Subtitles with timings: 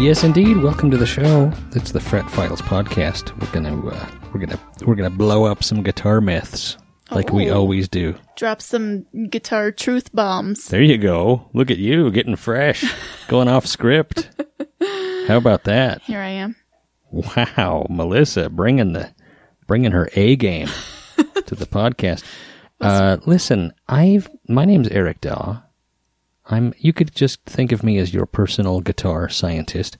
[0.00, 0.56] Yes, indeed.
[0.56, 1.52] Welcome to the show.
[1.72, 3.38] It's the Fret Files podcast.
[3.38, 6.78] We're gonna uh, we're gonna we're gonna blow up some guitar myths
[7.10, 7.58] like we Oh.
[7.58, 8.14] always do.
[8.34, 10.68] Drop some guitar truth bombs.
[10.68, 11.50] There you go.
[11.52, 12.90] Look at you getting fresh,
[13.28, 14.30] going off script.
[15.26, 16.00] How about that?
[16.02, 16.56] Here I am.
[17.10, 19.12] Wow, Melissa bringing the
[19.66, 20.68] bringing her A game
[21.46, 22.24] to the podcast.
[22.80, 25.60] Uh, listen, I've my name's Eric Daw.
[26.50, 26.74] I'm.
[26.78, 29.96] You could just think of me as your personal guitar scientist.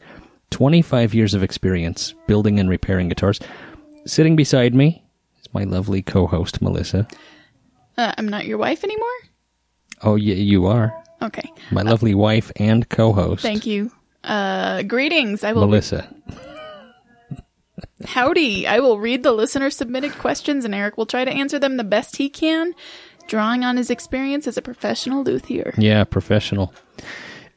[0.51, 3.39] Twenty-five years of experience building and repairing guitars.
[4.05, 5.05] Sitting beside me
[5.41, 7.07] is my lovely co-host Melissa.
[7.97, 9.07] Uh, I'm not your wife anymore?
[10.03, 11.49] Oh, yeah, you are Okay.
[11.71, 13.43] my lovely wife and co-host.
[13.43, 13.93] Thank you.
[14.25, 15.45] Uh, greetings.
[15.45, 15.67] I will.
[15.67, 16.09] Melissa.
[18.05, 18.67] Howdy.
[18.67, 21.85] I will read the listener submitted questions and Eric will try to answer them the
[21.85, 22.75] best he can,
[23.31, 25.73] drawing on his experience as a professional luthier.
[25.79, 26.75] Yeah, professional.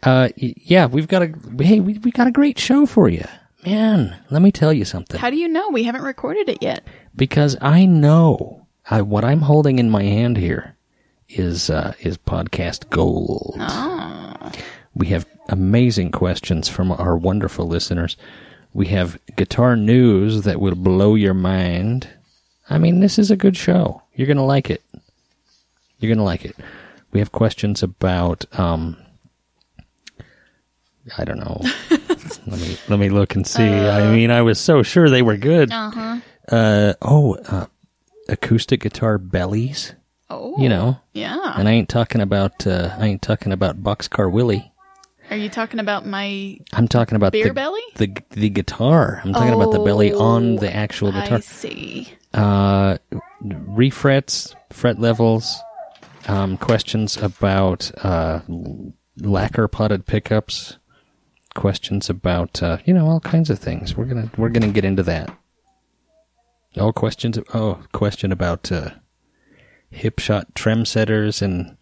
[0.03, 3.25] Uh, yeah, we've got a hey, we we got a great show for you,
[3.65, 4.15] man.
[4.29, 5.19] Let me tell you something.
[5.19, 5.69] How do you know?
[5.69, 6.85] We haven't recorded it yet.
[7.15, 10.75] because I know I, what I'm holding in my hand here
[11.29, 13.55] is uh, is podcast gold.
[13.59, 14.51] Oh.
[14.95, 18.15] We have amazing questions from our wonderful listeners.
[18.73, 22.07] We have guitar news that will blow your mind.
[22.69, 24.01] I mean, this is a good show.
[24.15, 24.81] You're gonna like it.
[26.03, 26.55] You're gonna like it.
[27.11, 28.97] We have questions about um,
[31.17, 31.61] I don't know.
[32.47, 33.63] let me let me look and see.
[33.63, 35.71] I mean, I was so sure they were good.
[35.71, 36.19] Uh-huh.
[36.51, 37.65] Uh oh, uh,
[38.29, 39.93] acoustic guitar bellies.
[40.29, 40.55] Oh.
[40.57, 41.53] You know, Yeah.
[41.57, 44.71] and I ain't talking about uh, I ain't talking about Boxcar Willie.
[45.29, 47.81] Are you talking about my I'm talking about Beer the, belly?
[47.95, 49.21] the the guitar.
[49.23, 51.37] I'm talking about the belly on the actual guitar.
[51.37, 52.13] I see.
[52.33, 52.97] Uh,
[53.41, 55.55] refrets, fret levels,
[56.27, 58.41] um, questions about uh,
[59.17, 60.77] lacquer potted pickups,
[61.55, 63.95] questions about uh, you know all kinds of things.
[63.95, 65.35] We're gonna we're gonna get into that.
[66.77, 67.37] All questions.
[67.53, 68.91] Oh, question about uh,
[69.93, 71.77] Hipshot Tremsetters and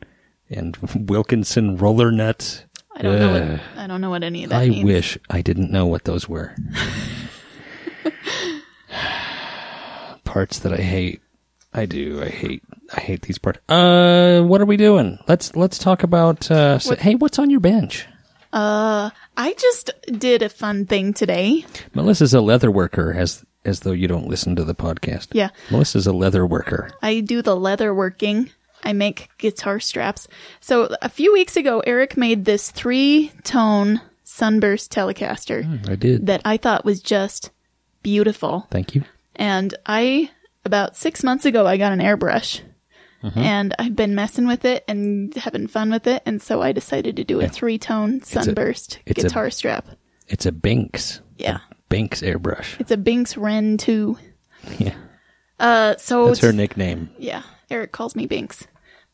[0.50, 0.78] and
[1.10, 2.66] Wilkinson roller nuts.
[2.94, 4.84] I don't know what I don't know what any of that I means.
[4.86, 6.56] wish I didn't know what those were.
[10.24, 11.22] parts that I hate.
[11.74, 12.22] I do.
[12.22, 12.64] I hate.
[12.94, 13.60] I hate these parts.
[13.70, 15.18] Uh, what are we doing?
[15.28, 16.50] Let's let's talk about.
[16.52, 18.08] Uh, s- hey, what's on your bench?
[18.54, 21.66] Uh, I just did a fun thing today.
[21.94, 25.28] Melissa's a leather worker, as as though you don't listen to the podcast.
[25.32, 25.50] Yeah.
[25.70, 26.90] Melissa's a leather worker.
[27.02, 28.50] I do the leather working.
[28.84, 30.28] I make guitar straps.
[30.60, 36.26] So a few weeks ago, Eric made this three tone sunburst Telecaster I did.
[36.26, 37.52] that I thought was just
[38.02, 38.68] beautiful.
[38.72, 39.04] Thank you.
[39.36, 40.32] And I,
[40.66, 42.62] about six months ago, I got an airbrush.
[43.24, 43.40] Mm-hmm.
[43.40, 46.24] And I've been messing with it and having fun with it.
[46.26, 49.88] And so I decided to do a three tone sunburst it's a- guitar strap.
[50.28, 51.22] It's a Binks.
[51.38, 51.60] Yeah.
[51.90, 52.80] Binks airbrush.
[52.80, 54.18] It's a Binks Wren 2.
[54.80, 54.94] Yeah,
[55.60, 57.10] Uh, so that's her nickname.
[57.18, 57.42] Yeah,
[57.72, 58.66] Eric calls me Binks.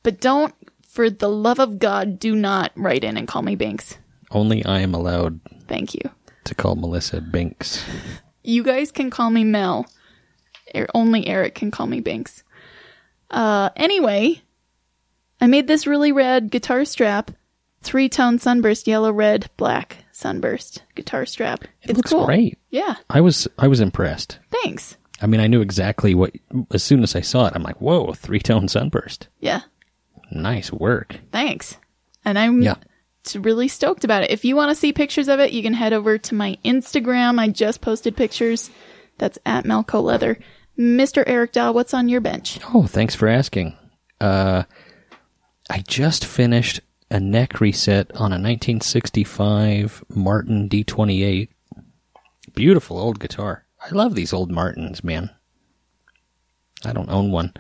[0.04, 0.54] But don't,
[0.88, 3.98] for the love of God, do not write in and call me Binks.
[4.32, 6.02] Only I am allowed Thank you.
[6.44, 7.84] to call Melissa Binks.
[8.44, 9.86] You guys can call me Mel.
[10.76, 12.44] Er- only Eric can call me Binks.
[13.30, 14.42] Uh, anyway,
[15.42, 17.32] I made this really rad guitar strap.
[17.82, 21.64] Three tone sunburst, yellow, red, black sunburst guitar strap.
[21.84, 22.26] It it's looks cool.
[22.26, 22.58] great.
[22.72, 24.40] Yeah, I was I was impressed.
[24.64, 24.98] thanks.
[25.22, 26.32] I mean, I knew exactly what.
[26.72, 29.28] As soon as I saw it, I'm like, "Whoa, three tone sunburst!
[29.40, 29.62] Yeah,
[30.32, 31.78] Nice work." thanks.
[32.26, 32.76] And I'm Yeah.
[33.36, 34.32] really stoked about it.
[34.32, 37.40] If you want to see pictures of it, you can head over to my Instagram.
[37.40, 38.70] I just posted pictures.
[39.18, 40.38] That's at Melco Leather.
[40.78, 41.24] Mr.
[41.26, 42.60] Eric Daw, what's on your bench?
[42.74, 43.76] Oh, thanks for asking.
[44.22, 44.64] Uh,
[45.70, 51.50] I just finished a neck reset on a 1965 Martin D28.
[52.54, 53.66] Beautiful old guitar.
[53.84, 55.30] I love these old Martins, man.
[56.86, 57.54] I don't own one.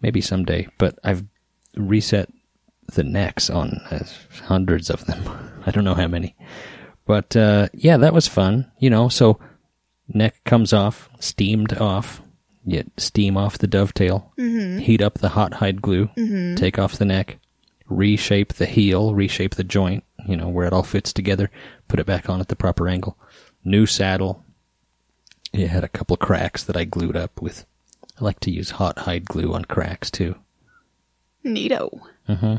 [0.00, 1.24] Maybe someday, but I've
[1.76, 2.30] reset
[2.94, 4.04] the necks on uh,
[4.44, 5.22] hundreds of them.
[5.66, 6.36] I don't know how many.
[7.06, 8.70] But uh, yeah, that was fun.
[8.78, 9.38] You know, so
[10.08, 12.22] neck comes off, steamed off.
[12.64, 14.78] You steam off the dovetail, mm-hmm.
[14.78, 16.56] heat up the hot hide glue, mm-hmm.
[16.56, 17.38] take off the neck,
[17.88, 21.50] reshape the heel, reshape the joint, you know, where it all fits together,
[21.88, 23.16] put it back on at the proper angle.
[23.64, 24.44] New saddle.
[25.52, 27.64] It had a couple cracks that I glued up with.
[28.20, 30.36] I like to use hot hide glue on cracks too.
[31.44, 32.00] Neato.
[32.28, 32.56] Mm-hmm.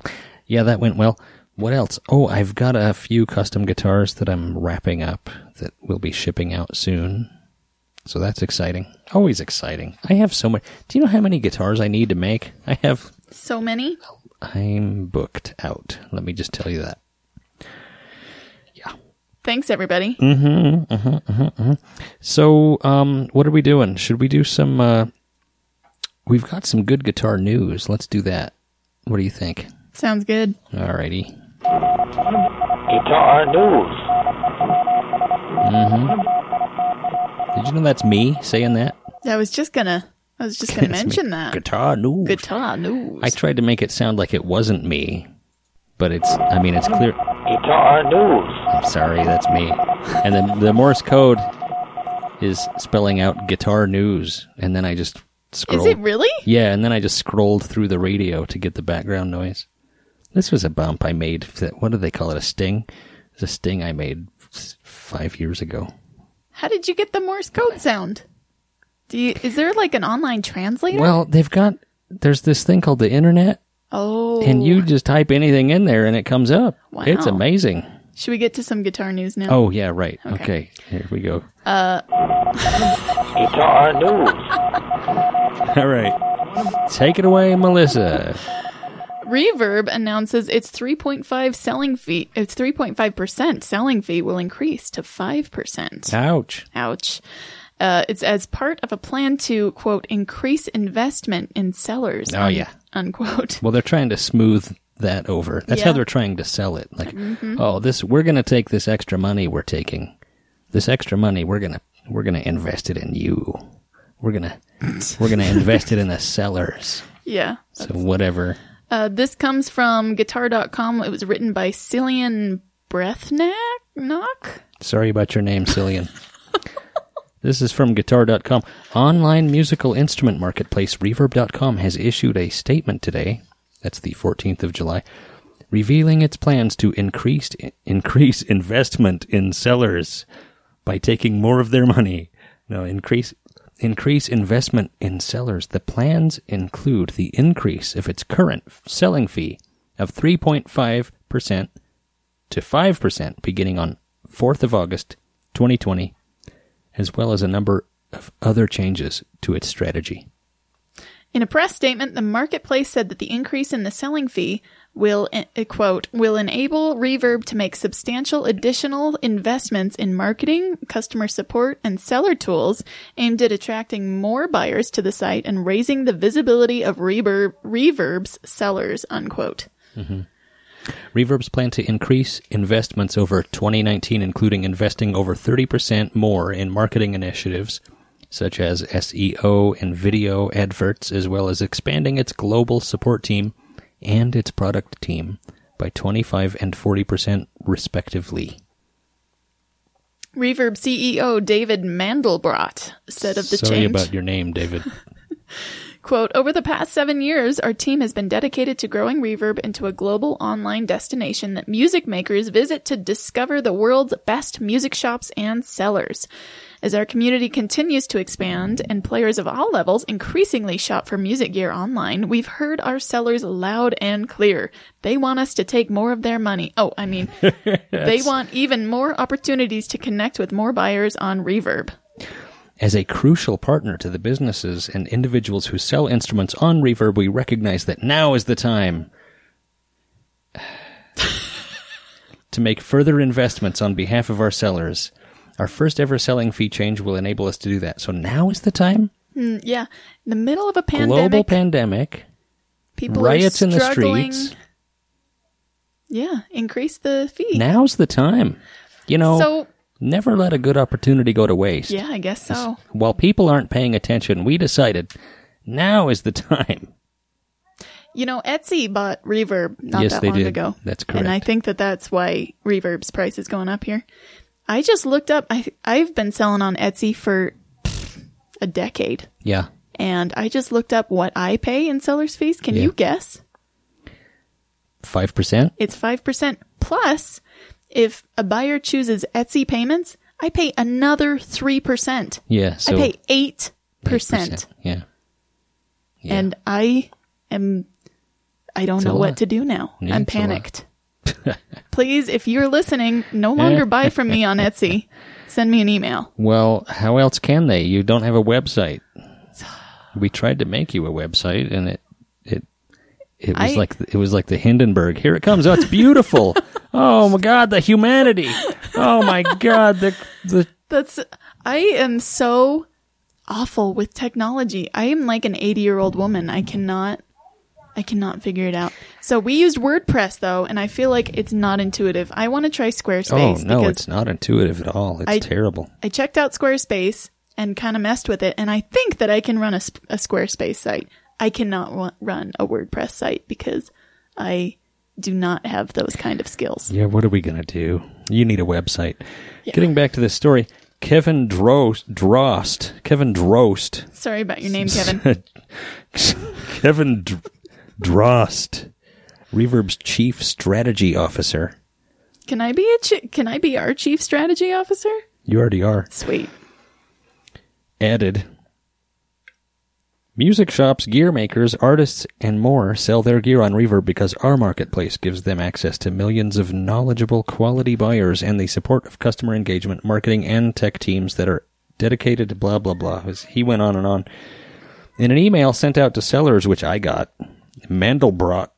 [0.47, 1.19] Yeah, that went well.
[1.55, 1.99] What else?
[2.09, 6.53] Oh, I've got a few custom guitars that I'm wrapping up that will be shipping
[6.53, 7.29] out soon.
[8.05, 8.87] So that's exciting.
[9.13, 9.97] Always exciting.
[10.09, 10.63] I have so much.
[10.87, 12.51] Do you know how many guitars I need to make?
[12.65, 13.11] I have.
[13.29, 13.97] So many.
[14.41, 15.99] I'm booked out.
[16.11, 16.99] Let me just tell you that.
[18.73, 18.93] Yeah.
[19.43, 20.15] Thanks, everybody.
[20.15, 21.73] Mm-hmm, mm-hmm, mm-hmm,
[22.19, 23.95] so, um, what are we doing?
[23.95, 24.81] Should we do some?
[24.81, 25.05] Uh,
[26.27, 27.87] we've got some good guitar news.
[27.87, 28.53] Let's do that.
[29.05, 29.67] What do you think?
[29.93, 30.55] Sounds good.
[30.73, 31.37] Alrighty.
[32.89, 33.97] Guitar news.
[37.63, 38.95] Did you know that's me saying that?
[39.25, 40.07] I was just gonna.
[40.39, 41.53] I was just gonna It's mention that.
[41.53, 42.27] Guitar news.
[42.27, 43.19] Guitar news.
[43.23, 45.27] I tried to make it sound like it wasn't me,
[45.97, 46.29] but it's.
[46.29, 47.11] I mean, it's clear.
[47.11, 48.49] Guitar news.
[48.73, 49.71] I'm sorry, that's me.
[50.23, 51.37] And then the Morse code
[52.41, 55.17] is spelling out guitar news, and then I just
[55.69, 56.29] Is it really?
[56.45, 59.67] Yeah, and then I just scrolled through the radio to get the background noise.
[60.33, 61.43] This was a bump I made.
[61.79, 62.37] What do they call it?
[62.37, 62.85] A sting?
[63.33, 65.87] It's a sting I made s- five years ago.
[66.61, 68.21] How did you get the Morse code sound?
[69.07, 69.33] Do you?
[69.41, 70.99] Is there like an online translator?
[70.99, 71.73] Well, they've got.
[72.11, 74.43] There's this thing called the internet, oh.
[74.43, 76.77] and you just type anything in there, and it comes up.
[76.91, 77.05] Wow.
[77.07, 77.83] It's amazing.
[78.13, 79.47] Should we get to some guitar news now?
[79.49, 80.19] Oh yeah, right.
[80.23, 80.35] Okay.
[80.35, 81.43] Okay, here we go.
[81.65, 82.01] Uh
[83.33, 84.29] Guitar news.
[85.77, 88.37] All right, take it away, Melissa.
[89.31, 92.29] Reverb announces its 3.5 selling fee.
[92.35, 96.13] Its 3.5 percent selling fee will increase to five percent.
[96.13, 96.65] Ouch.
[96.75, 97.21] Ouch.
[97.79, 102.31] Uh, it's as part of a plan to quote increase investment in sellers.
[102.35, 102.69] Oh, yeah.
[102.93, 103.59] Unquote.
[103.63, 105.63] Well, they're trying to smooth that over.
[105.65, 106.89] That's how they're trying to sell it.
[106.91, 107.15] Like,
[107.57, 110.15] oh, this we're going to take this extra money we're taking.
[110.69, 113.57] This extra money we're going to we're going to invest it in you.
[114.19, 117.01] We're going to we're going to invest it in the sellers.
[117.25, 117.55] Yeah.
[117.73, 118.57] So whatever.
[118.91, 121.01] Uh, this comes from guitar.com.
[121.01, 122.59] It was written by Cillian
[122.89, 123.53] Breathnach.
[123.95, 124.63] Knock?
[124.81, 126.09] Sorry about your name, Cillian.
[127.41, 128.63] this is from guitar.com.
[128.93, 133.41] Online musical instrument marketplace reverb.com has issued a statement today.
[133.81, 135.03] That's the 14th of July.
[135.69, 137.51] Revealing its plans to increase
[137.85, 140.25] increase investment in sellers
[140.83, 142.29] by taking more of their money.
[142.67, 143.33] No, increase
[143.81, 145.67] increase investment in sellers.
[145.67, 149.59] The plans include the increase of its current selling fee
[149.97, 151.69] of 3.5%
[152.49, 153.97] to 5% beginning on
[154.29, 155.15] 4th of August
[155.53, 156.15] 2020,
[156.97, 160.27] as well as a number of other changes to its strategy.
[161.33, 164.61] In a press statement, the marketplace said that the increase in the selling fee
[164.93, 171.79] will, uh, quote, will enable Reverb to make substantial additional investments in marketing, customer support,
[171.83, 172.83] and seller tools
[173.17, 178.39] aimed at attracting more buyers to the site and raising the visibility of Reverb, Reverb's
[178.43, 179.67] sellers, unquote.
[181.13, 187.79] Reverb's plan to increase investments over 2019, including investing over 30% more in marketing initiatives
[188.31, 193.53] such as SEO and video adverts, as well as expanding its global support team
[194.01, 195.39] and its product team
[195.77, 198.59] by 25 and 40% respectively.
[200.35, 203.89] Reverb CEO David Mandelbrot said of the Sorry change.
[203.89, 204.83] about your name, David.
[206.01, 209.85] Quote, over the past seven years, our team has been dedicated to growing Reverb into
[209.85, 215.31] a global online destination that music makers visit to discover the world's best music shops
[215.37, 216.27] and sellers.
[216.83, 221.53] As our community continues to expand and players of all levels increasingly shop for music
[221.53, 224.71] gear online, we've heard our sellers loud and clear.
[225.03, 226.73] They want us to take more of their money.
[226.77, 227.29] Oh, I mean,
[227.91, 231.91] they want even more opportunities to connect with more buyers on Reverb.
[232.79, 237.27] As a crucial partner to the businesses and individuals who sell instruments on Reverb, we
[237.27, 239.11] recognize that now is the time
[242.49, 245.11] to make further investments on behalf of our sellers.
[245.61, 248.01] Our first ever selling fee change will enable us to do that.
[248.01, 249.11] So now is the time.
[249.37, 249.85] Mm, yeah.
[250.25, 252.23] In the middle of a pandemic, Global pandemic,
[252.95, 254.55] people riots are in the streets.
[256.09, 257.59] Yeah, increase the fee.
[257.59, 258.59] Now's the time.
[259.05, 259.67] You know, So,
[259.99, 261.91] never let a good opportunity go to waste.
[261.91, 262.77] yeah, I guess so.
[262.91, 265.11] While people aren't paying attention, we decided
[265.63, 266.91] now is the time.
[268.15, 270.47] You know, Etsy bought Reverb not Yes, that they long did.
[270.47, 270.75] ago.
[270.83, 271.19] That's correct.
[271.23, 274.03] And I think that that's why Reverb's price is going up here.
[274.71, 275.45] I just looked up.
[275.49, 278.23] I I've been selling on Etsy for pff,
[278.61, 279.67] a decade, Yeah.
[279.95, 282.61] and I just looked up what I pay in seller's fees.
[282.61, 282.83] Can Yeah.
[282.83, 283.41] you guess?
[285.03, 285.71] 5%?
[285.77, 287.41] It's five percent plus.
[287.89, 292.39] If a buyer chooses Etsy payments, I pay another three percent.
[292.47, 292.77] Yeah.
[292.77, 293.71] So I pay eight
[294.05, 294.67] 8%.
[294.81, 295.01] Yeah.
[296.21, 296.33] Yeah.
[296.35, 297.09] and I
[297.49, 297.85] am.
[298.75, 299.95] I don't It's know what to do now.
[299.99, 300.47] Yeah, I'm it's a lot.
[300.47, 300.85] panicked.
[301.91, 305.07] Please, if you're listening, no longer buy from me on Etsy.
[305.47, 306.31] Send me an email.
[306.37, 307.81] Well, how else can they?
[307.81, 309.01] You don't have a website.
[310.15, 312.01] We tried to make you a website, and it
[312.43, 312.65] it
[313.39, 315.17] it was I- like it was like the Hindenburg.
[315.17, 315.65] Here it comes.
[315.67, 316.55] Oh, it's beautiful.
[316.93, 318.49] oh my God, the humanity.
[318.95, 321.19] Oh my God, the the That's
[321.65, 322.87] I am so
[323.47, 324.89] awful with technology.
[324.93, 326.49] I am like an 80 year old woman.
[326.49, 327.21] I cannot
[327.95, 328.93] I cannot figure it out.
[329.19, 332.31] So we used WordPress though, and I feel like it's not intuitive.
[332.33, 333.59] I want to try Squarespace.
[333.59, 335.19] oh no, it's not intuitive at all.
[335.21, 335.89] It's I- terrible.
[336.01, 339.41] I checked out Squarespace and kind of messed with it, and I think that I
[339.41, 341.09] can run a, a Squarespace site.
[341.39, 343.91] I cannot run a WordPress site because
[344.37, 344.77] I
[345.19, 346.91] do not have those kind of skills.
[346.91, 348.01] Yeah, what are we gonna do?
[348.29, 349.15] You need a website.
[349.65, 350.67] Getting back to this story,
[351.01, 355.43] Kevin Drost, Drost, Kevin Drost Sorry about your name, Kevin.
[356.81, 357.41] Kevin Dr-
[358.01, 358.91] Drost,
[359.53, 361.77] Reverb's chief strategy officer.
[362.47, 365.11] Can I be a chi- can I be our chief strategy officer?
[365.43, 366.07] You already are.
[366.09, 366.49] Sweet.
[367.99, 368.43] Added.
[370.35, 375.17] Music shops, gear makers, artists, and more sell their gear on Reverb because our marketplace
[375.17, 380.03] gives them access to millions of knowledgeable, quality buyers and the support of customer engagement,
[380.03, 381.65] marketing, and tech teams that are
[381.97, 383.21] dedicated to blah, blah, blah.
[383.27, 384.25] As He went on and on.
[385.19, 387.31] In an email sent out to sellers, which I got,
[387.89, 388.69] Mandelbrot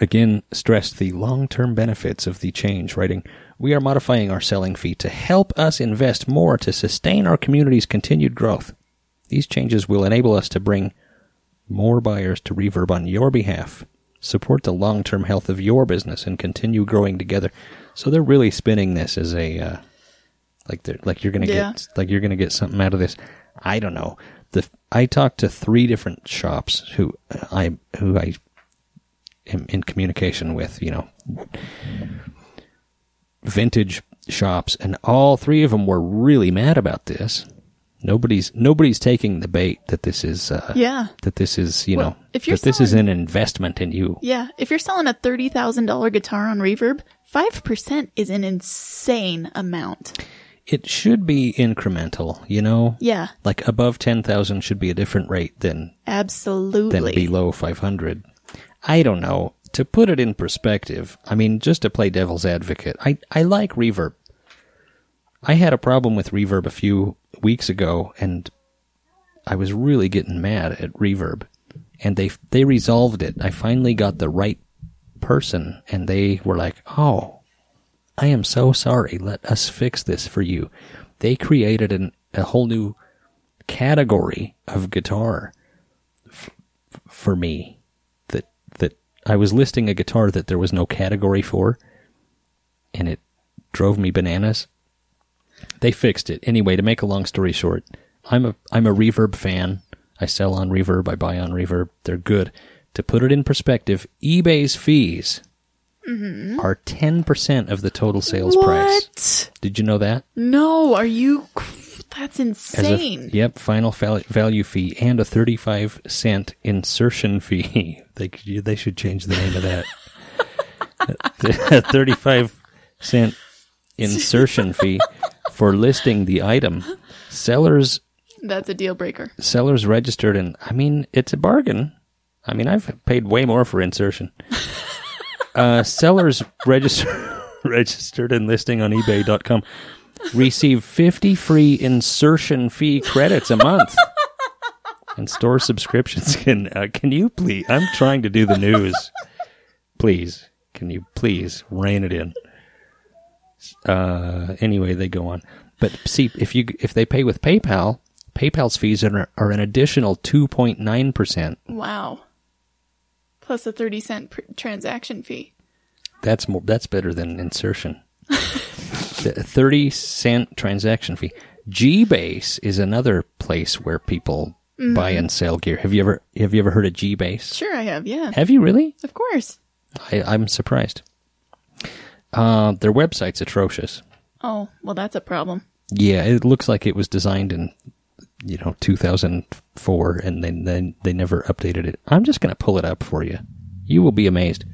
[0.00, 3.22] again stressed the long term benefits of the change, writing,
[3.58, 7.86] We are modifying our selling fee to help us invest more to sustain our community's
[7.86, 8.74] continued growth.
[9.28, 10.92] These changes will enable us to bring
[11.68, 13.84] more buyers to Reverb on your behalf,
[14.20, 17.50] support the long term health of your business, and continue growing together.
[17.94, 19.76] So they're really spinning this as a uh,
[20.68, 21.72] like like you're gonna Yeah.
[21.72, 23.16] get like you're gonna get something out of this.
[23.62, 24.18] I don't know.
[24.56, 27.12] The I talked to three different shops who
[27.52, 28.34] I who I
[29.48, 30.80] am in communication with.
[30.82, 31.08] You know,
[33.44, 37.46] vintage shops, and all three of them were really mad about this.
[38.02, 41.08] Nobody's nobody's taking the bait that this is uh, Yeah.
[41.22, 44.18] that this is you Well, know if you're that this is an investment in you.
[44.22, 48.44] Yeah, if you're selling a thirty thousand dollar guitar on Reverb, five percent is an
[48.44, 50.24] insane amount.
[50.66, 52.96] It should be incremental, you know.
[52.98, 56.90] Yeah, Like above ten thousand should be a different rate than Absolutely.
[57.00, 58.24] than below five hundred.
[58.82, 59.54] I don't know.
[59.72, 63.74] To put it in perspective, I mean, just to play devil's advocate, I I like
[63.74, 64.14] reverb.
[65.42, 68.50] I had a problem with reverb a few weeks ago, and
[69.46, 71.42] I was really getting mad at reverb,
[72.02, 73.36] and they they resolved it.
[73.40, 74.58] I finally got the right
[75.20, 77.35] person, and they were like, "Oh,
[78.18, 79.18] I am so sorry.
[79.18, 80.70] Let us fix this for you."
[81.20, 82.94] They created an, a whole new
[83.66, 85.52] category of guitar
[86.30, 86.50] f-
[87.08, 87.78] for me
[88.28, 91.78] that that I was listing a guitar that there was no category for,
[92.94, 93.20] and it
[93.72, 94.66] drove me bananas.
[95.80, 96.76] They fixed it anyway.
[96.76, 97.84] To make a long story short,
[98.26, 99.82] I'm a I'm a Reverb fan.
[100.20, 101.08] I sell on Reverb.
[101.08, 101.90] I buy on Reverb.
[102.04, 102.52] They're good.
[102.94, 105.42] To put it in perspective, eBay's fees
[106.08, 106.60] Mm-hmm.
[106.60, 109.50] are ten percent of the total sales price.
[109.60, 110.24] Did you know that?
[110.36, 111.48] No, are you?
[112.16, 113.30] That's As a- insane.
[113.32, 118.02] yep, final value fee and a 35 cent insertion fee.
[118.14, 118.28] they
[118.60, 119.84] they should change the name of that.
[121.70, 122.56] A 35
[123.00, 123.34] cent
[123.98, 124.98] insertion fee
[125.52, 126.84] for listing the item.
[127.28, 128.00] Sellers
[128.42, 129.30] That's a deal breaker.
[129.38, 131.92] sellers registered and I mean it's a bargain.
[132.46, 134.32] I mean I've paid way more for insertion.
[135.56, 139.62] Uh, sellers register registered and listing on eBay.com
[140.34, 143.94] receive 50 free insertion fee credits a month.
[145.16, 149.10] and store subscriptions can uh, can you please I'm trying to do the news.
[149.98, 152.34] Please, can you please rein it in?
[153.86, 155.42] Uh, anyway, they go on.
[155.80, 158.00] But see, if you if they pay with PayPal,
[158.34, 161.56] PayPal's fees are, are an additional 2.9%.
[161.68, 162.20] Wow.
[163.46, 165.52] Plus a thirty cent pr- transaction fee.
[166.22, 166.60] That's more.
[166.64, 168.00] That's better than insertion.
[168.30, 171.32] Thirty cent transaction fee.
[171.68, 174.56] G-Base is another place where people
[174.94, 175.76] buy and sell gear.
[175.78, 177.54] Have you ever have you ever heard of G-Base?
[177.54, 178.06] Sure, I have.
[178.06, 178.94] Yeah, Have you really?
[179.04, 179.58] of course.
[180.12, 181.02] I, I'm surprised.
[182.32, 184.02] Uh, their website's atrocious.
[184.42, 185.64] Oh, well, that's a problem.
[185.90, 187.72] Yeah, it looks like it was designed in
[188.46, 192.00] you know 2004, and then then they never updated it.
[192.08, 193.38] I'm just gonna pull it up for you.
[193.84, 194.64] You will be amazed.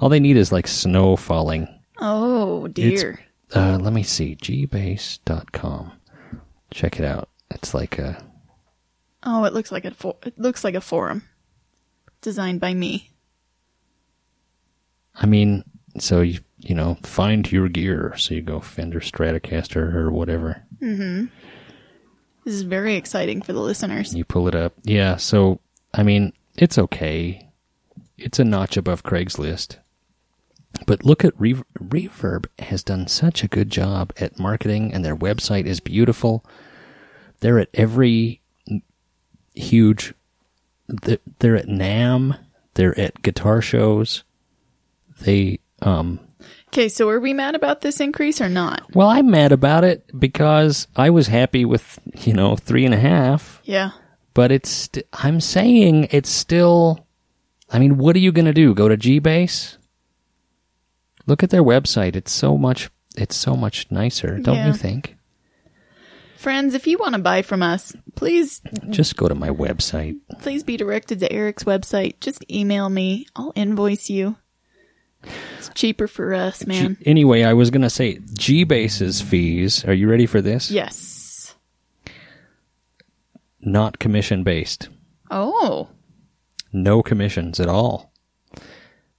[0.00, 1.68] All they need is like snow falling.
[1.98, 3.20] Oh It's- dear.
[3.54, 5.92] Uh, let me see, gbase.com.
[6.70, 7.30] Check it out.
[7.50, 8.22] It's like a
[9.22, 11.22] Oh, it looks like a for- it looks like a forum
[12.20, 13.10] designed by me.
[15.14, 15.64] I mean,
[15.98, 18.14] so you you know, find your gear.
[18.18, 20.62] So you go Fender Stratocaster or whatever.
[22.48, 24.14] This is very exciting for the listeners.
[24.14, 24.72] You pull it up.
[24.82, 25.60] Yeah, so
[25.92, 27.46] I mean, it's okay.
[28.16, 29.76] It's a notch above Craigslist.
[30.86, 35.14] But look at Re- Reverb has done such a good job at marketing and their
[35.14, 36.42] website is beautiful.
[37.40, 38.40] They're at every
[39.54, 40.14] huge
[40.88, 42.38] they're at NAMM,
[42.72, 44.24] they're at guitar shows.
[45.20, 46.18] They um
[46.68, 48.82] Okay, so are we mad about this increase or not?
[48.94, 52.98] well, I'm mad about it because I was happy with, you know, three and a
[53.00, 53.60] half.
[53.64, 53.90] Yeah.
[54.34, 57.06] but it's st- I'm saying it's still
[57.70, 59.76] I mean what are you going to do go to Gbase
[61.26, 64.68] Look at their website it's so much it's so much nicer don't Yeah.
[64.68, 65.16] you think
[66.36, 70.62] Friends, if you want to buy from us, please just go to my website please
[70.62, 72.20] be directed to Eric's website.
[72.20, 73.26] Just email me.
[73.34, 74.36] I'll invoice you.
[75.58, 76.96] It's cheaper for us, man.
[76.96, 80.70] G- anyway I was going to say G Base's fees are you ready for this
[80.70, 81.54] yes.
[83.60, 84.88] not commission based
[85.30, 85.88] Oh.
[86.72, 88.12] no commissions at all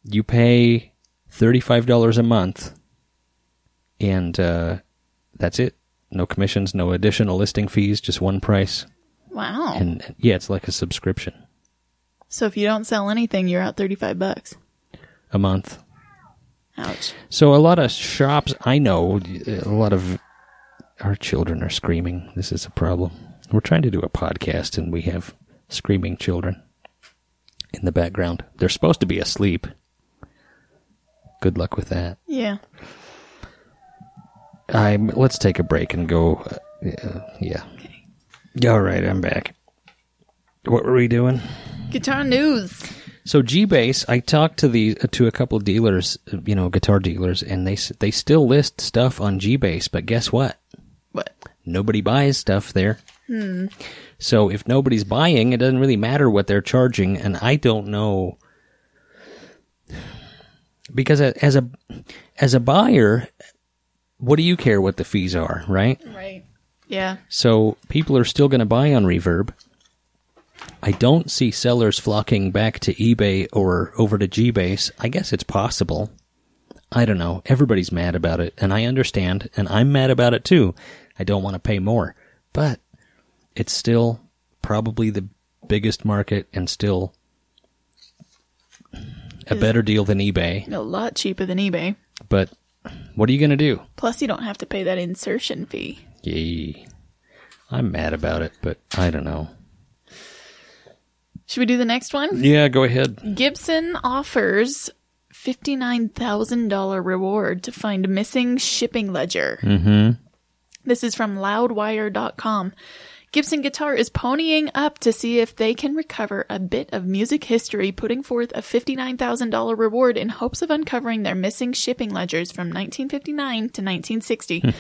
[0.04, 0.94] you pay
[1.32, 2.74] $35 a month
[4.00, 4.78] and uh,
[5.38, 5.76] that's it
[6.12, 8.86] no commissions no additional listing fees just one price
[9.30, 9.74] Wow.
[9.76, 11.34] and yeah, it's like a subscription
[12.32, 14.54] so if you don't sell anything, you're out 35 bucks.
[15.32, 15.80] a month.
[16.80, 17.14] Ouch.
[17.30, 20.20] So a lot of shops I know, a lot of
[21.02, 22.32] our children are screaming.
[22.36, 23.12] This is a problem.
[23.52, 25.36] We're trying to do a podcast and we have
[25.68, 26.62] screaming children
[27.74, 28.44] in the background.
[28.58, 29.68] They're supposed to be asleep.
[31.42, 32.18] Good luck with that.
[32.28, 32.58] Yeah.
[34.70, 35.08] I'm.
[35.08, 36.36] Let's take a break and go.
[36.86, 37.64] Uh, yeah.
[38.68, 39.56] All right, I'm back.
[40.66, 41.42] What were we doing?
[41.90, 42.89] Guitar news.
[43.30, 47.44] So Gbase, I talked to the to a couple of dealers, you know, guitar dealers,
[47.44, 50.58] and they they still list stuff on Gbase, but guess what?
[51.12, 51.32] What?
[51.64, 52.98] Nobody buys stuff there.
[53.28, 53.68] Hmm.
[54.18, 58.40] So if nobody's buying, it doesn't really matter what they're charging, and I don't know
[60.96, 61.70] because as a
[62.40, 63.28] as a buyer,
[64.18, 66.02] what do you care what the fees are, right?
[66.16, 66.46] Right.
[66.88, 67.18] Yeah.
[67.30, 69.54] So people are still going to buy on Reverb.
[70.82, 74.92] I don't see sellers flocking back to eBay or over to Gbase.
[75.00, 76.10] I guess it's possible.
[76.92, 77.44] I don't know.
[77.46, 80.74] Everybody's mad about it, and I understand, and I'm mad about it too.
[81.20, 82.16] I don't want to pay more,
[82.54, 82.80] but
[83.56, 84.22] it's still
[84.62, 85.28] probably the
[85.68, 87.14] biggest market and still
[89.48, 90.72] a better deal than eBay.
[90.72, 91.96] A lot cheaper than eBay.
[92.28, 92.50] But
[93.16, 93.82] what are you going to do?
[93.96, 96.00] Plus, you don't have to pay that insertion fee.
[96.24, 96.88] Yay.
[97.72, 99.50] I'm mad about it, but I don't know.
[101.50, 102.44] Should we do the next one?
[102.44, 103.34] Yeah, go ahead.
[103.34, 104.92] Gibson offers
[105.34, 109.58] $59,000 reward to find missing shipping ledger.
[109.64, 110.12] Mm-hmm.
[110.86, 112.74] This is from loudwire.com.
[113.32, 117.46] Gibson Guitar is ponying up to see if they can recover a bit of music
[117.46, 122.68] history, putting forth a $59,000 reward in hopes of uncovering their missing shipping ledgers from
[122.68, 124.74] 1959 to 1960.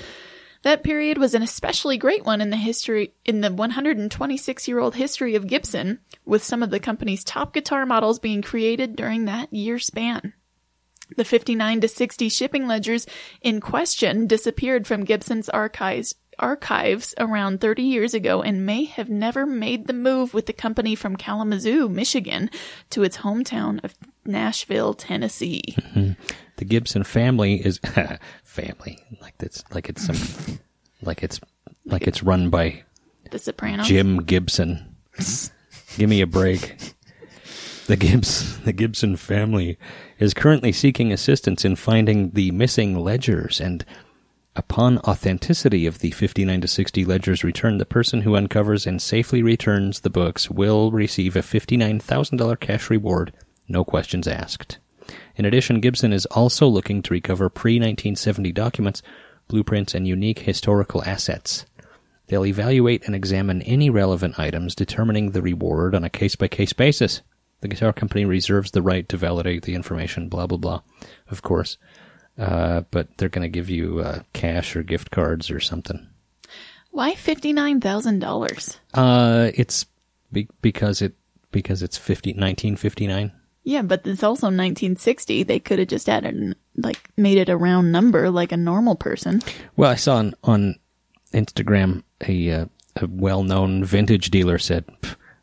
[0.61, 4.95] That period was an especially great one in the history in the 126 year old
[4.95, 9.53] history of Gibson, with some of the company's top guitar models being created during that
[9.53, 10.33] year span.
[11.15, 13.07] The 59 to 60 shipping ledgers
[13.41, 19.45] in question disappeared from Gibson's archives archives around 30 years ago and may have never
[19.45, 22.49] made the move with the company from Kalamazoo, Michigan
[22.89, 25.75] to its hometown of Nashville, Tennessee.
[25.78, 26.12] Mm-hmm.
[26.58, 27.80] The Gibson family is
[28.43, 30.60] family like that's like it's some
[31.02, 31.39] like it's
[31.86, 32.84] like it's run by
[33.32, 33.88] The Sopranos.
[33.88, 34.95] Jim Gibson.
[35.97, 36.93] Give me a break.
[37.88, 39.78] The Gibbs the Gibson family
[40.19, 43.84] is currently seeking assistance in finding the missing ledgers and
[44.59, 49.41] upon authenticity of the 59 to 60 ledgers return the person who uncovers and safely
[49.41, 53.33] returns the books will receive a $59,000 cash reward
[53.69, 54.79] no questions asked.
[55.35, 59.01] In addition, Gibson is also looking to recover pre 1970 documents,
[59.47, 61.65] blueprints, and unique historical assets.
[62.27, 66.73] They'll evaluate and examine any relevant items, determining the reward on a case by case
[66.73, 67.21] basis.
[67.61, 70.81] The guitar company reserves the right to validate the information, blah, blah, blah,
[71.29, 71.77] of course.
[72.39, 76.08] Uh, but they're going to give you uh, cash or gift cards or something.
[76.91, 78.80] Why fifty nine thousand dollars?
[78.93, 79.86] Uh, it's
[80.32, 81.13] be- because it
[81.52, 83.32] because it's 50, 1959.
[83.63, 85.43] Yeah, but it's also 1960.
[85.43, 88.95] They could have just added, an- like, made it a round number like a normal
[88.95, 89.41] person.
[89.75, 90.75] Well, I saw on, on
[91.34, 94.86] Instagram a uh, a well known vintage dealer said,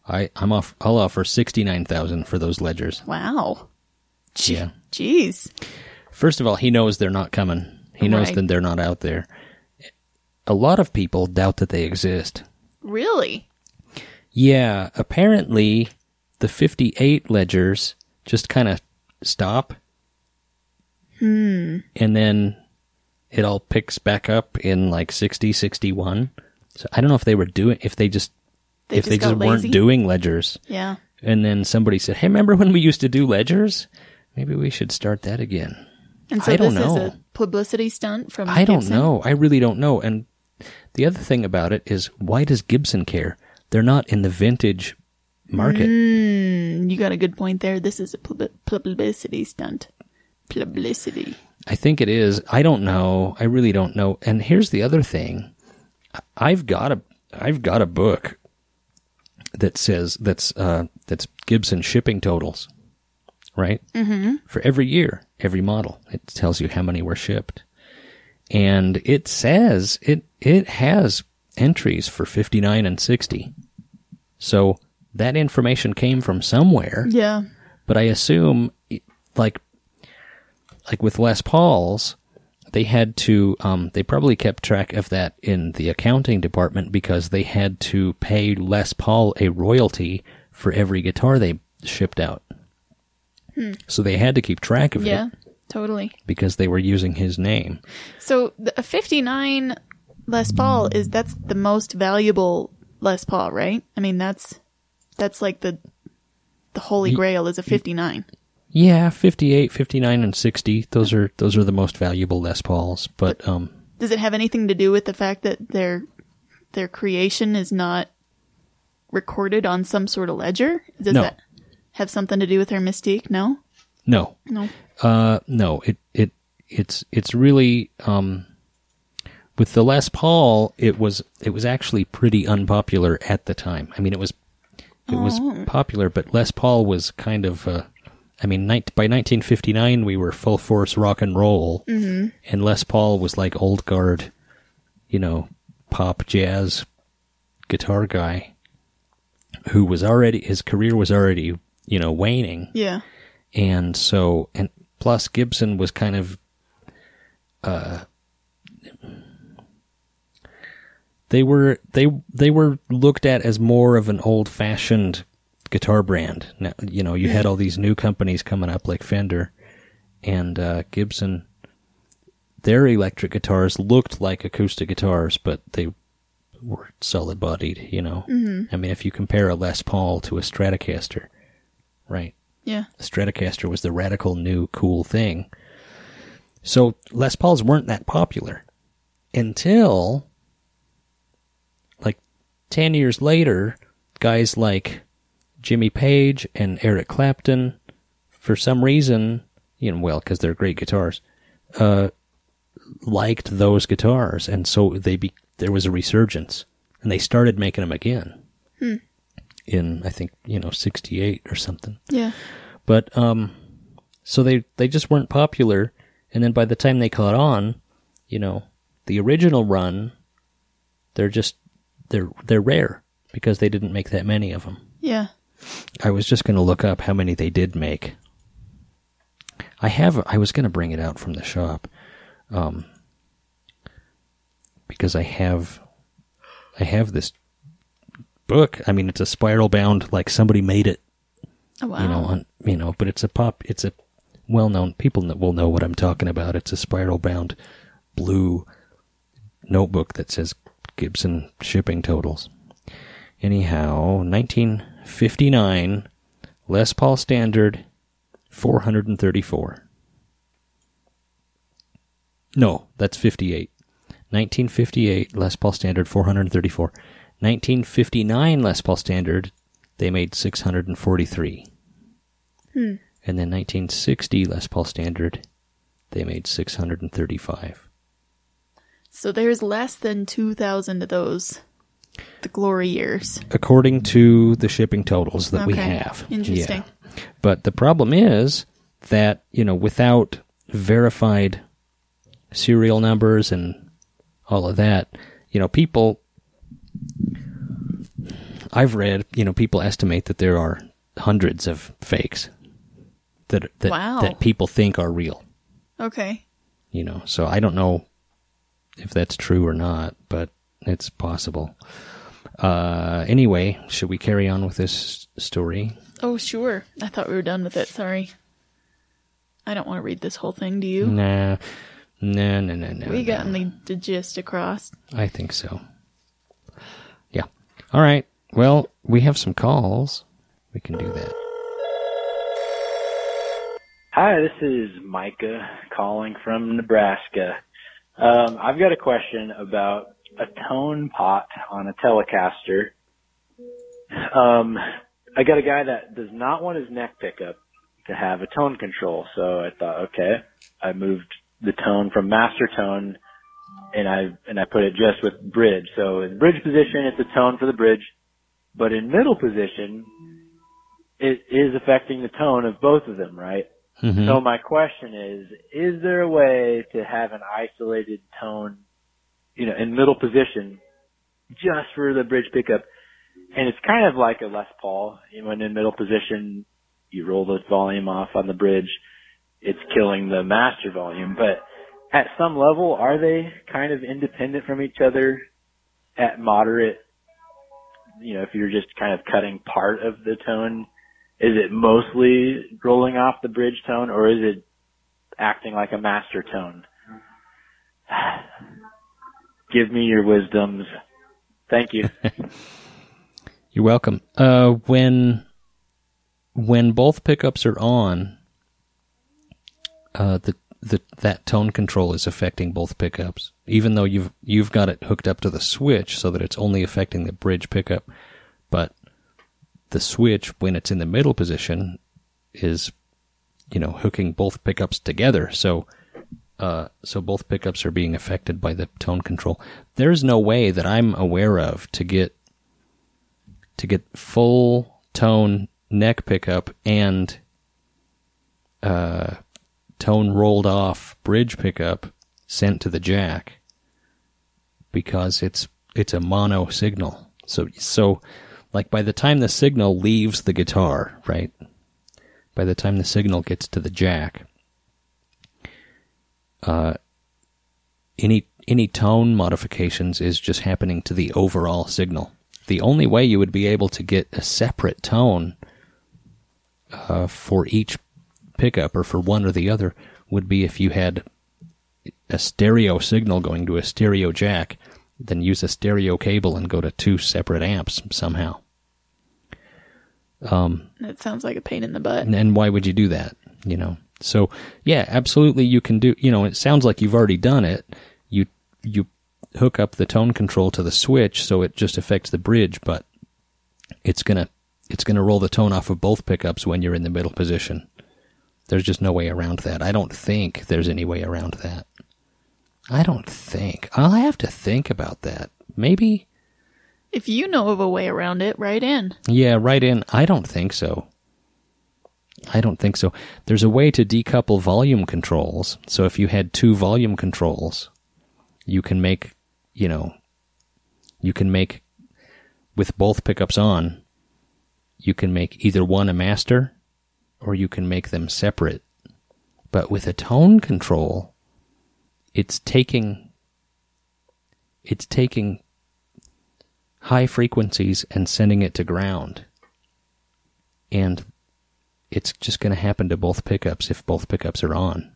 [0.08, 0.74] "I I'm off.
[0.80, 3.68] I'll offer sixty nine thousand for those ledgers." Wow.
[4.44, 4.70] Yeah.
[4.92, 5.50] Jeez.
[6.16, 7.66] First of all, he knows they're not coming.
[7.94, 8.36] He knows Right.
[8.36, 9.26] that they're not out there.
[10.46, 12.42] A lot of people doubt that they exist.
[12.80, 13.48] Really?
[14.32, 15.88] Yeah, apparently
[16.38, 18.80] the 58 ledgers just kind of
[19.22, 19.74] stop.
[21.18, 21.78] Hmm.
[21.94, 22.56] And then
[23.30, 26.30] it all picks back up in like 60, 61.
[26.76, 28.32] So I don't know if they were doing, if they just,
[28.88, 29.46] They if just they just lazy?
[29.48, 30.58] weren't doing ledgers.
[30.66, 30.96] Yeah.
[31.22, 33.86] And then somebody said, hey, remember when we used to do ledgers?
[34.34, 35.85] Maybe we should start that again.
[36.30, 36.96] And so I don't this know.
[36.96, 39.22] is a publicity stunt from I don't know.
[39.24, 40.00] I really don't know.
[40.00, 40.26] And
[40.94, 43.36] the other thing about it is, why does Gibson care?
[43.70, 44.96] They're not in the vintage
[45.48, 45.88] market.
[45.88, 47.78] Mm, you got a good point there.
[47.78, 49.88] This is a pub- publicity stunt.
[50.48, 51.34] Publicity.
[51.66, 52.40] I think it is.
[52.50, 53.36] I don't know.
[53.40, 54.18] I really don't know.
[54.22, 55.54] And here's the other thing.
[56.36, 57.00] I've got a
[57.32, 58.38] I've got a book
[59.52, 62.68] that says that's uh that's Gibson shipping totals.
[63.56, 63.80] Right?
[63.94, 64.36] Mm-hmm.
[64.46, 66.00] For every year, every model.
[66.12, 67.62] It tells you how many were shipped.
[68.50, 71.24] And it says it it has
[71.56, 73.54] entries for 59 and 60.
[74.38, 74.78] So
[75.14, 77.42] that information came from somewhere Yeah.
[77.86, 78.70] but I assume
[79.36, 79.58] like
[80.90, 82.16] like with Les Pauls,
[82.72, 87.30] they had to um, they probably kept track of that in the accounting department because
[87.30, 92.42] they had to pay Les Paul a royalty for every guitar they shipped out.
[93.88, 95.26] So they had to keep track of Yeah.
[95.26, 96.12] it Yeah, Totally.
[96.26, 97.80] because they were using his name.
[98.18, 99.74] So the, a 59
[100.26, 103.82] Les Paul is that's the most valuable Les Paul, right?
[103.96, 104.60] I mean, that's
[105.16, 105.78] that's like the
[106.74, 108.24] the holy grail is a 59.
[108.68, 110.86] Yeah, 58, 59 and 60.
[110.90, 114.68] Those are those are the most valuable Les Pauls, but um Does it have anything
[114.68, 116.04] to do with the fact that their
[116.72, 118.08] their creation is not
[119.10, 120.82] recorded on some sort of ledger?
[121.00, 121.22] Does No.
[121.22, 121.38] that
[121.96, 123.30] have something to do with her mystique?
[123.30, 123.58] No.
[124.04, 124.36] no.
[124.46, 124.68] No.
[125.02, 126.30] Uh, no, it it
[126.68, 128.46] it's it's really um,
[129.58, 130.74] with the Les Paul.
[130.78, 133.92] It was it was actually pretty unpopular at the time.
[133.96, 134.32] I mean, it was
[135.08, 137.66] it was popular, but Les Paul was kind of.
[137.66, 137.84] Uh,
[138.42, 142.28] I mean, ni- by 1959, we were full force rock and roll, mm-hmm.
[142.44, 144.30] and Les Paul was like old guard,
[145.08, 145.48] you know,
[145.88, 146.84] pop jazz
[147.68, 148.54] guitar guy,
[149.70, 153.00] who was already his career was already you know waning Yeah.
[153.54, 154.68] and so and
[154.98, 156.38] plus Gibson was kind of
[157.64, 158.04] uh
[161.28, 165.24] they were they they were looked at as more of an old fashioned
[165.70, 166.54] guitar brand.
[166.60, 169.52] Now, you know, you had all these new companies coming up like Fender
[170.22, 171.44] and uh, Gibson.
[172.62, 175.92] Their electric guitars looked like acoustic guitars, but they
[176.62, 177.88] were solid bodied.
[177.90, 178.72] You know, mm-hmm.
[178.72, 181.26] I mean, if you compare a Les Paul to a Stratocaster,
[182.08, 182.34] right?
[182.64, 182.84] Yeah.
[182.98, 185.46] the Stratocaster was the radical new cool thing.
[186.62, 188.64] So Les Pauls weren't that popular
[189.32, 190.26] until
[192.00, 192.18] like
[192.70, 193.76] 10 years later,
[194.18, 195.02] guys like
[195.62, 197.78] Jimmy Page and Eric Clapton,
[198.30, 199.44] for some reason,
[199.78, 201.20] you know, well, because they're great guitars,
[201.78, 202.08] uh,
[203.02, 204.48] liked those guitars.
[204.48, 206.64] And so they be, there was a resurgence
[207.00, 208.42] and they started making them again
[209.66, 211.98] in, I think, you know, 68 or something.
[212.10, 212.32] Yeah.
[212.86, 213.52] But um,
[214.22, 215.92] so they they just weren't popular,
[216.32, 217.80] and then by the time they caught on,
[218.28, 218.62] you know,
[219.06, 220.12] the original run,
[221.14, 221.56] they're just
[222.08, 223.02] they're they're rare
[223.32, 224.78] because they didn't make that many of them.
[225.00, 225.28] Yeah.
[226.02, 228.16] I was just going to look up how many they did make.
[229.80, 231.88] I have I was going to bring it out from the shop,
[232.50, 232.84] um,
[234.86, 235.80] because I have
[236.78, 237.32] I have this
[238.46, 238.80] book.
[238.86, 241.00] I mean, it's a spiral bound, like somebody made it
[241.82, 242.02] Oh, wow.
[242.02, 243.92] you know, on, you know, but it's a pop, it's a
[244.48, 246.56] well-known, people kn- will know what I'm talking about.
[246.56, 247.54] It's a spiral-bound
[248.14, 248.64] blue
[249.64, 250.54] notebook that says
[250.96, 252.48] Gibson shipping totals.
[253.42, 256.08] Anyhow, 1959,
[256.68, 257.84] Les Paul Standard,
[258.50, 259.82] 434.
[262.56, 263.70] No, that's 58.
[264.30, 266.92] 1958 Les Paul Standard 434.
[267.40, 269.52] 1959 Les Paul Standard
[269.98, 271.66] they made 643.
[272.74, 272.94] Hmm.
[273.26, 275.46] And then 1960 Les Paul Standard
[276.10, 277.88] they made 635.
[279.10, 281.60] So there's less than 2,000 of those.
[282.42, 283.40] The glory years.
[283.50, 286.26] According to the shipping totals that we have.
[286.30, 286.84] Interesting.
[286.86, 287.22] Yeah.
[287.42, 288.66] But the problem is
[289.08, 291.60] that, you know, without verified
[292.52, 293.90] serial numbers and
[294.48, 295.16] all of that,
[295.50, 296.20] you know, people
[298.72, 300.80] I've read, you know, people estimate that there are
[301.18, 302.50] hundreds of fakes
[303.48, 304.20] that that Wow.
[304.20, 305.44] that people think are real,
[306.00, 306.44] Okay.
[306.90, 307.22] you know.
[307.24, 308.04] So I don't know
[308.98, 310.50] if that's true or not, but
[310.82, 311.74] it's possible.
[312.58, 315.96] Uh anyway, should we carry on with this story?
[316.22, 316.84] Oh, sure.
[317.02, 317.88] I thought we were done with it.
[317.88, 318.30] Sorry.
[319.66, 321.06] I don't want to read this whole thing, do you?
[321.06, 321.56] Nah.
[322.20, 323.08] No, no, no, no.
[323.10, 324.90] we got the gist across.
[325.12, 325.80] I think so.
[327.92, 328.26] All right.
[328.52, 330.24] Well, we have some calls.
[330.74, 331.32] We can do that.
[334.12, 337.54] Hi, this is Micah calling from Nebraska.
[338.18, 340.06] Um, I've got a question about
[340.38, 342.90] a tone pot on a Telecaster.
[344.34, 344.76] Um,
[345.36, 347.56] I got a guy that does not want his neck pickup
[348.08, 350.36] to have a tone control, so I thought, okay,
[350.82, 353.18] I moved the tone from master tone
[353.94, 355.86] and I and I put it just with bridge.
[355.96, 358.02] So in bridge position, it's a tone for the bridge,
[358.74, 360.04] but in middle position,
[361.18, 363.66] it is affecting the tone of both of them, right?
[364.02, 364.26] Mhm.
[364.26, 368.78] So my question is, is there a way to have an isolated tone,
[369.54, 370.78] you know, in middle position
[371.54, 372.84] just for the bridge pickup?
[373.56, 375.18] And it's kind of like a Les Paul.
[375.42, 376.66] When in middle position,
[377.10, 378.90] you roll the volume off on the bridge,
[379.60, 381.34] it's killing the master volume.
[381.36, 381.62] But
[382.16, 385.42] at some level, are they kind of independent from each other
[386.16, 386.96] at moderate,
[388.22, 390.86] you know, if you're just kind of cutting part of the tone?
[391.38, 394.66] Is it mostly rolling off the bridge tone or is it
[395.38, 396.84] acting like a master tone?
[399.72, 400.86] Give me your wisdoms.
[401.68, 402.08] Thank you.
[403.72, 404.22] You're welcome.
[404.38, 405.44] Uh, when
[406.54, 408.38] when both pickups are on,
[410.14, 410.54] uh, the
[410.86, 415.26] the that tone control is affecting both pickups, even though you've you've got it hooked
[415.26, 418.08] up to the switch so that it's only affecting the bridge pickup,
[418.70, 418.94] but
[419.90, 421.98] the switch when it's in the middle position
[422.54, 422.92] is
[423.72, 425.50] you know hooking both pickups together.
[425.50, 425.86] So
[426.58, 429.60] uh, so both pickups are being affected by the tone control.
[429.96, 432.36] There's no way that i'm aware of to get
[433.76, 437.38] to get full tone neck pickup and
[438.82, 439.34] uh,
[439.98, 442.06] tone rolled off bridge pickup
[442.46, 443.60] sent to the jack
[444.92, 447.30] because it's it's a mono signal.
[447.46, 448.20] So so
[448.72, 451.52] like by the time the signal leaves the guitar right
[452.54, 454.46] by the time the signal gets to the jack
[456.62, 456.94] uh
[458.18, 462.32] any any tone modifications is just happening to the overall signal.
[462.66, 465.56] The only way you would be able to get a separate tone
[466.90, 467.96] uh, for each
[468.56, 469.94] pickup or for one or the other
[470.30, 471.22] would be if you had
[472.30, 474.76] a stereo signal going to a stereo jack
[475.18, 478.60] then use a stereo cable and go to two separate amps somehow.
[480.42, 482.26] Um, that sounds like a pain in the butt.
[482.26, 483.96] and, and why would you do that you know?
[484.20, 484.50] So
[484.84, 487.84] yeah absolutely you can do you know it sounds like you've already done it.
[488.28, 488.46] You
[488.82, 489.06] you
[489.56, 493.04] hook up the tone control to the switch so it just affects the bridge but
[494.04, 494.48] it's gonna
[494.90, 497.88] it's gonna roll the tone off of both pickups when you're in the middle position
[498.68, 501.86] there's just no way around that i don't think there's any way around that
[502.90, 506.26] i don't think i'll have to think about that maybe
[507.12, 509.14] If you know of a way around it, write in.
[509.26, 510.04] Yeah, write in.
[510.12, 511.06] I don't think so.
[512.52, 513.12] I don't think so.
[513.46, 515.78] There's a way to decouple volume controls.
[515.86, 517.88] So if you had two volume controls,
[518.66, 519.32] you can make,
[519.72, 520.12] you know,
[521.22, 521.82] you can make,
[522.76, 524.02] with both pickups on,
[524.98, 526.75] you can make either one a master
[527.40, 528.82] or you can make them separate.
[529.70, 531.34] But with a tone control,
[532.34, 533.30] it's taking,
[534.84, 535.62] it's taking
[537.00, 539.44] high frequencies and sending it to ground.
[540.90, 541.24] And
[542.10, 545.12] it's just going to happen to both pickups if both pickups are on.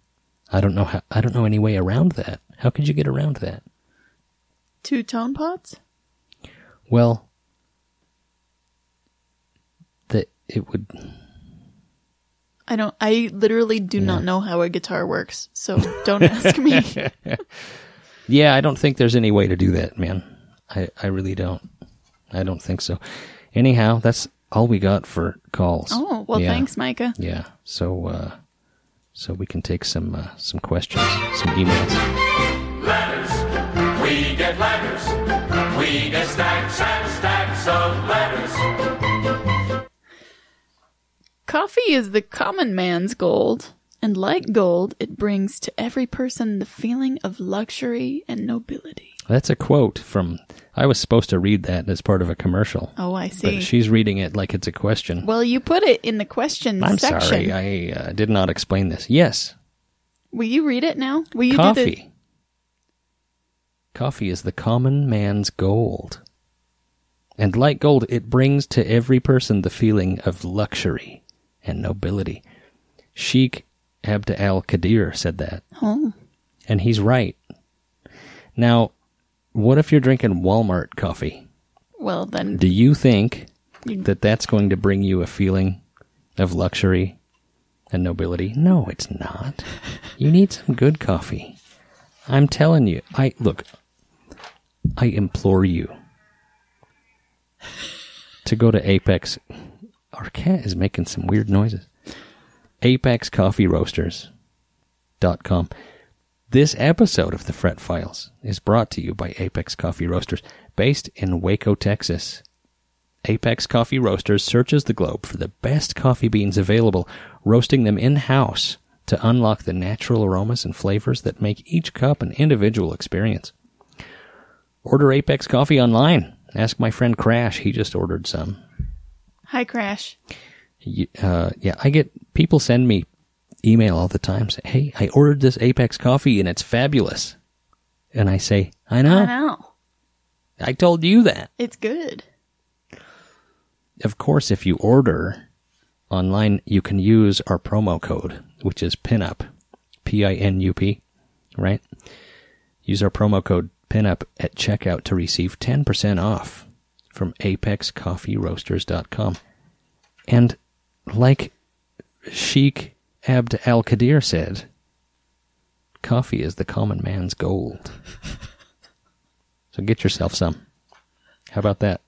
[0.53, 2.41] I don't know how I don't know any way around that.
[2.59, 3.63] How could you get around that?
[4.83, 5.77] Two tone pots?
[6.89, 7.29] Well,
[10.09, 10.87] that it would
[12.71, 12.95] I don't.
[13.01, 16.83] I literally do not know how a guitar works, so don't ask me.
[18.29, 20.23] Yeah, I don't think there's any way to do that, man.
[20.69, 21.61] I, I really don't.
[22.33, 23.01] I don't think so.
[23.57, 25.89] Anyhow, that's all we got for calls.
[25.91, 26.51] Oh well, Yeah.
[26.53, 27.13] thanks, Micah.
[27.19, 27.47] Yeah.
[27.65, 28.31] So uh
[29.15, 31.03] so we can take some uh, some questions,
[31.35, 31.91] some emails.
[32.85, 34.01] Letters.
[34.01, 35.05] We get letters.
[35.77, 38.90] We get stacks and stacks of letters.
[41.51, 46.65] Coffee is the common man's gold, and like gold, it brings to every person the
[46.65, 49.11] feeling of luxury and nobility.
[49.29, 50.39] That's a quote from
[50.77, 52.93] I was supposed to read that as part of a commercial.
[52.97, 53.57] Oh, I see.
[53.57, 55.27] But she's reading it like it's a question.
[55.27, 57.29] well, you put it in the question I'm section.
[57.29, 59.11] sorry, I uh, did not explain this.
[59.11, 59.57] Yes,
[60.31, 61.25] Will you read it now?
[61.35, 61.63] Will you do the?
[61.63, 62.13] coffee.
[63.93, 66.21] Coffee is the common man's gold.
[67.37, 71.25] And like gold, it brings to every person the feeling of luxury
[71.65, 72.43] and nobility.
[73.15, 73.67] Sheikh
[74.05, 75.63] Abd al Qadir said that.
[75.83, 76.13] Oh,
[76.69, 77.37] And he's right.
[78.57, 78.93] Now,
[79.53, 81.47] what if you're drinking Walmart coffee?
[81.99, 82.57] well then.
[82.57, 83.47] Do you think
[83.85, 85.81] that that's going to bring you a feeling
[86.39, 87.19] of luxury
[87.93, 88.55] and nobility?
[88.57, 89.63] No, it's not.
[90.17, 91.57] You need some good coffee.
[92.29, 93.03] I'm telling you.
[93.15, 93.65] I look.
[94.97, 95.93] I implore you
[98.45, 99.39] to go to Apex.
[100.21, 101.87] Our cat is making some weird noises.
[102.83, 105.69] ApexCoffeeRoasters.com.
[106.51, 110.43] This episode of the Fret Files is brought to you by Apex Coffee Roasters,
[110.77, 112.43] based in Waco, Texas.
[113.25, 117.09] Apex Coffee Roasters searches the globe for the best coffee beans available,
[117.43, 122.21] roasting them in house to unlock the natural aromas and flavors that make each cup
[122.21, 123.53] an individual experience.
[124.85, 126.37] Order Apex Coffee online.
[126.55, 128.63] Ask my friend Crash, he just ordered some.
[129.51, 130.17] Hi, Crash.
[130.87, 133.05] Y- Uh, yeah, I get people send me
[133.65, 137.37] email all the time say, "Hey, I ordered this Apex coffee and it's fabulous."
[138.15, 139.19] And I say, "I know.
[139.19, 139.67] I know.
[140.61, 142.23] I told you that." It's good.
[144.05, 145.49] Of course, if you order
[146.11, 149.41] online, you can use our promo code, which is pinup,
[150.05, 151.03] P I N U P,
[151.59, 151.83] right?
[152.83, 156.67] Use our promo code pinup at checkout to receive 10% off
[157.11, 159.37] from apexcoffeeroasters.com.
[160.29, 160.57] And
[161.07, 161.53] like
[162.31, 162.95] Sheikh
[163.27, 164.65] Abd al Qadir said,
[166.03, 167.91] coffee is the common man's gold.
[169.73, 170.67] so get yourself some.
[171.51, 172.01] How about that?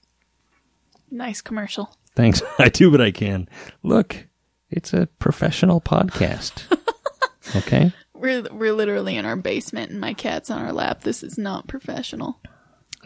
[1.11, 1.95] Nice commercial.
[2.15, 2.43] Thanks.
[2.59, 3.49] I do what I can.
[3.83, 4.29] Look,
[4.71, 6.62] it's a professional podcast.
[7.57, 7.93] okay?
[8.15, 11.03] We're we're literally in our basement, and my cat's on our lap.
[11.03, 12.41] This is not professional.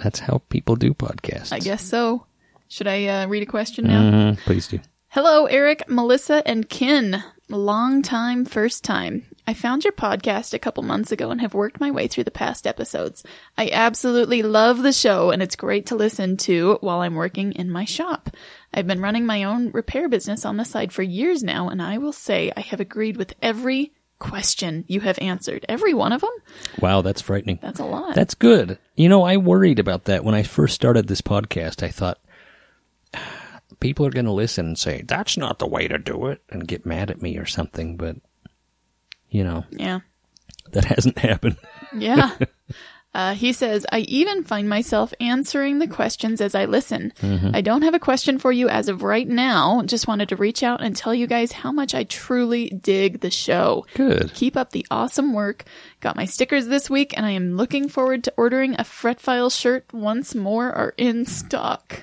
[0.02, 1.52] That's how people do podcasts.
[1.52, 2.26] I guess so.
[2.68, 4.02] Should I uh, read a question now?
[4.02, 4.80] Mhm, please do.
[5.08, 7.22] Hello, Eric, Melissa, and Kin.
[7.48, 9.24] Long time, first time.
[9.46, 12.32] I found your podcast a couple months ago and have worked my way through the
[12.32, 13.22] past episodes.
[13.56, 17.70] I absolutely love the show and it's great to listen to while I'm working in
[17.70, 18.30] my shop.
[18.74, 21.98] I've been running my own repair business on the side for years now and I
[21.98, 25.64] will say I have agreed with every question you have answered.
[25.68, 26.30] Every one of them?
[26.80, 27.58] Wow, that's frightening.
[27.62, 28.14] That's a lot.
[28.14, 28.78] That's good.
[28.94, 31.82] You know, I worried about that when I first started this podcast.
[31.82, 32.18] I thought
[33.80, 36.66] people are going to listen and say, that's not the way to do it, and
[36.68, 37.96] get mad at me or something.
[37.96, 38.16] But,
[39.28, 40.00] you know, yeah.
[40.72, 41.56] that hasn't happened.
[41.94, 42.36] Yeah.
[43.16, 47.14] Uh, he says, I even find myself answering the questions as I listen.
[47.54, 49.80] I don't have a question for you as of right now.
[49.86, 53.30] Just wanted to reach out and tell you guys how much I truly dig the
[53.30, 53.86] show.
[53.94, 54.34] Good.
[54.34, 55.64] Keep up the awesome work.
[56.00, 59.86] Got my stickers this week, and I am looking forward to ordering a Fretfile shirt
[59.94, 62.02] once more are in stock.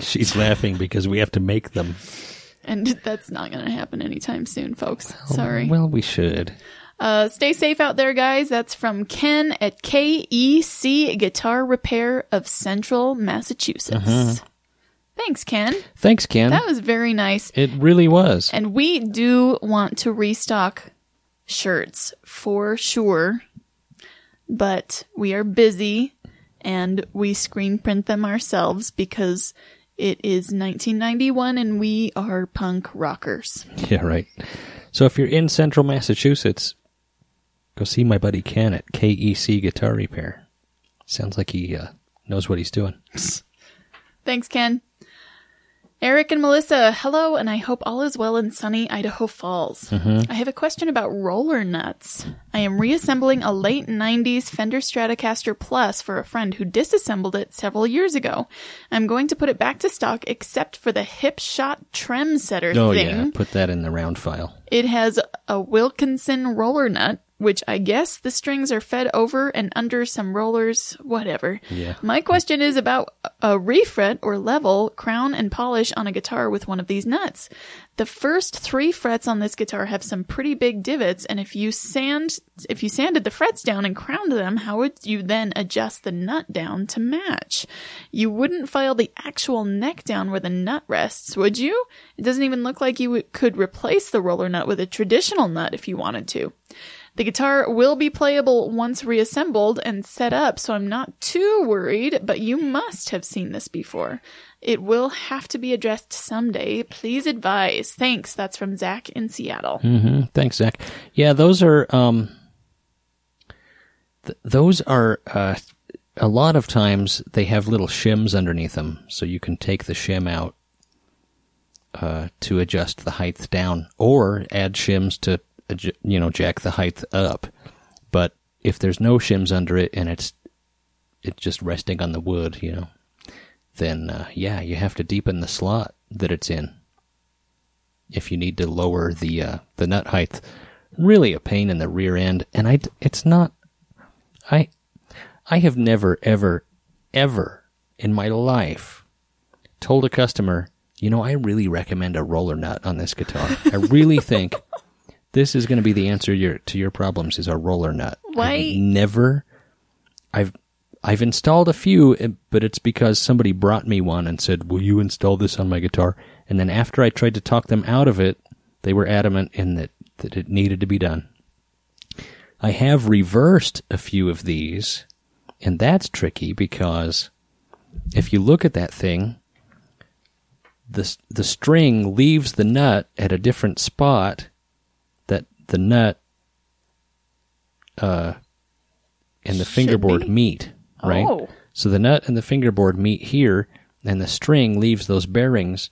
[0.00, 1.94] She's laughing because we have to make them.
[2.64, 5.14] And that's not going to happen anytime soon, folks.
[5.26, 5.68] Sorry.
[5.68, 6.52] Well, we should.
[6.98, 8.48] Uh, stay safe out there, guys.
[8.48, 14.42] That's from Ken at KEC Guitar Repair of Central Massachusetts.
[15.16, 15.74] Thanks, Ken.
[15.96, 16.50] Thanks, Ken.
[16.50, 17.50] That was very nice.
[17.54, 18.50] it really was.
[18.52, 20.90] And we do want to restock
[21.44, 23.42] shirts for sure,
[24.48, 26.14] but we are busy
[26.60, 29.52] and we screen print them ourselves because
[29.98, 33.66] it is 1991 and we are punk rockers.
[33.90, 34.26] Yeah, right.
[34.92, 36.74] So if you're in central Massachusetts,
[37.76, 40.46] go see my buddy Ken at KEC Guitar Repair.
[41.06, 41.88] Sounds like he uh,
[42.28, 42.94] knows what he's doing.
[44.24, 44.82] Thanks, Ken.
[46.00, 49.88] Eric and Melissa, hello, and I hope all is well in sunny Idaho Falls.
[49.90, 50.32] Mm-hmm.
[50.32, 52.26] I have a question about roller nuts.
[52.52, 57.54] I am reassembling a late 90s Fender Stratocaster Plus for a friend who disassembled it
[57.54, 58.48] several years ago.
[58.90, 62.72] I'm going to put it back to stock except for the hip shot trem setter
[62.74, 63.06] Oh thing.
[63.06, 64.58] yeah, put that in the round file.
[64.72, 69.72] It has a Wilkinson roller nut, which I guess the strings are fed over and
[69.74, 71.60] under some rollers, whatever.
[71.68, 71.96] Yeah.
[72.00, 76.68] My question is about a refret or level, crown, and polish on a guitar with
[76.68, 77.48] one of these nuts.
[77.96, 81.72] The first three frets on this guitar have some pretty big divots, and if you
[81.72, 82.38] sand,
[82.70, 86.12] if you sanded the frets down and crowned them, how would you then adjust the
[86.12, 87.66] nut down to match?
[88.10, 91.84] You wouldn't file the actual neck down where the nut rests, would you?
[92.16, 95.74] It doesn't even look like you could replace the roller nut with a traditional nut
[95.74, 96.52] if you wanted to.
[97.14, 102.20] The guitar will be playable once reassembled and set up, so I'm not too worried,
[102.22, 104.22] but you must have seen this before.
[104.62, 106.84] It will have to be addressed someday.
[106.84, 107.92] Please advise.
[107.92, 108.34] Thanks.
[108.34, 109.80] That's from Zach in Seattle.
[109.82, 110.22] Mm-hmm.
[110.32, 110.80] Thanks, Zach.
[111.12, 112.30] Yeah, those are um,
[114.24, 115.56] th- those are uh,
[116.16, 119.92] a lot of times they have little shims underneath them, so you can take the
[119.92, 120.54] shim out
[121.94, 125.40] uh, to adjust the height down, or add shims to
[126.02, 127.46] you know jack the height up.
[128.10, 130.32] But if there's no shims under it and it's
[131.22, 132.88] it's just resting on the wood, you know,
[133.76, 136.74] then uh, yeah, you have to deepen the slot that it's in
[138.10, 140.40] if you need to lower the uh, the nut height.
[140.98, 143.52] Really a pain in the rear end, and I it's not.
[144.50, 144.68] I
[145.46, 146.64] I have never ever
[147.14, 147.64] ever
[147.98, 149.04] in my life
[149.80, 150.68] told a customer,
[150.98, 153.48] you know, I really recommend a roller nut on this guitar.
[153.72, 154.54] I really think
[155.32, 158.18] this is going to be the answer your, to your problems is a roller nut.
[158.22, 159.44] Why- I've never
[160.32, 160.54] I've
[161.04, 164.80] I've installed a few, eh, but it's because somebody brought me one and said, "Will
[164.82, 166.16] you install this on my guitar?"
[166.48, 168.38] And then after I tried to talk them out of it,
[168.82, 171.28] they were adamant in that that it needed to be done.
[172.60, 175.04] I have reversed a few of these,
[175.60, 177.30] and that's tricky because
[178.14, 179.36] if you look at that thing,
[180.88, 184.48] the the string leaves the nut at a different spot
[185.72, 186.20] the nut
[187.98, 188.34] uh
[189.44, 190.28] and the Should fingerboard be.
[190.28, 191.26] meet, right?
[191.28, 191.48] Oh.
[191.72, 193.66] So the nut and the fingerboard meet here,
[194.04, 195.90] and the string leaves those bearings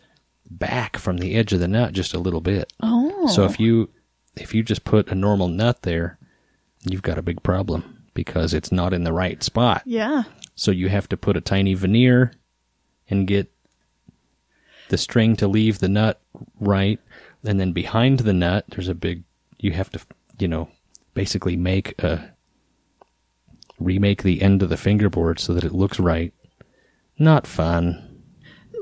[0.49, 2.73] back from the edge of the nut just a little bit.
[2.81, 3.27] Oh.
[3.27, 3.91] So if you
[4.37, 6.19] if you just put a normal nut there,
[6.89, 9.83] you've got a big problem because it's not in the right spot.
[9.85, 10.23] Yeah.
[10.55, 12.33] So you have to put a tiny veneer
[13.09, 13.51] and get
[14.91, 16.21] the string to leave the nut
[16.61, 17.01] right,
[17.45, 19.25] and then behind the nut there's a big
[19.61, 20.01] you have to
[20.39, 20.69] you know
[21.15, 22.33] basically make a
[23.79, 26.33] remake the end of the fingerboard so that it looks right.
[27.19, 28.23] Not fun.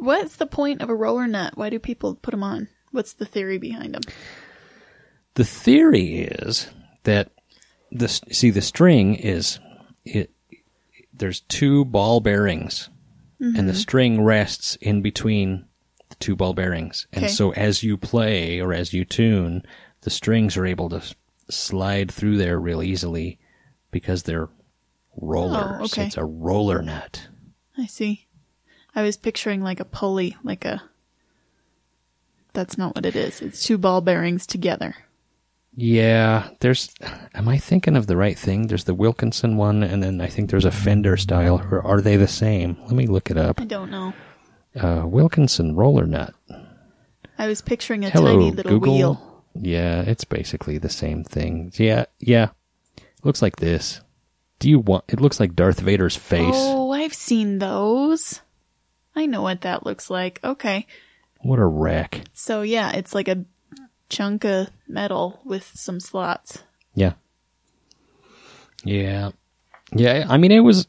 [0.00, 1.56] What's the point of a roller nut?
[1.56, 2.68] Why do people put them on?
[2.92, 4.02] What's the theory behind them?
[5.34, 6.68] The theory is
[7.04, 7.30] that
[7.90, 9.58] the see the string is
[10.04, 10.30] it
[11.12, 12.90] there's two ball bearings
[13.40, 13.72] and the mm-hmm.
[13.72, 15.64] string rests in between
[16.08, 17.06] the two ball bearings.
[17.12, 17.32] And Okay.
[17.32, 19.62] so as you play or as you tune,
[20.02, 21.02] the strings are able to
[21.50, 23.38] slide through there real easily
[23.90, 24.48] because they're
[25.16, 25.92] rollers.
[25.92, 26.06] okay.
[26.06, 27.28] It's a roller nut.
[27.76, 28.26] I see.
[28.94, 30.82] I was picturing like a pulley, like a.
[32.52, 33.40] That's not what it is.
[33.40, 34.96] It's two ball bearings together.
[35.74, 36.92] Yeah, there's.
[37.34, 38.66] Am I thinking of the right thing?
[38.66, 41.60] There's the Wilkinson one, and then I think there's a Fender style.
[41.70, 42.76] Or are they the same?
[42.82, 43.60] Let me look it up.
[43.60, 44.12] I don't know.
[44.74, 46.34] Uh, Wilkinson roller nut.
[47.38, 48.94] I was picturing a Hello, tiny little Google.
[48.94, 49.27] wheel.
[49.54, 51.72] Yeah, it's basically the same thing.
[51.76, 52.50] Yeah, yeah.
[53.24, 54.00] Looks like this.
[54.58, 55.04] Do you want?
[55.08, 56.54] It looks like Darth Vader's face.
[56.54, 58.40] Oh, I've seen those.
[59.14, 60.40] I know what that looks like.
[60.42, 60.86] Okay.
[61.40, 62.22] What a wreck.
[62.32, 63.44] So yeah, it's like a
[64.08, 66.62] chunk of metal with some slots.
[66.94, 67.14] Yeah.
[68.84, 69.30] Yeah.
[69.94, 70.86] Yeah, I mean it was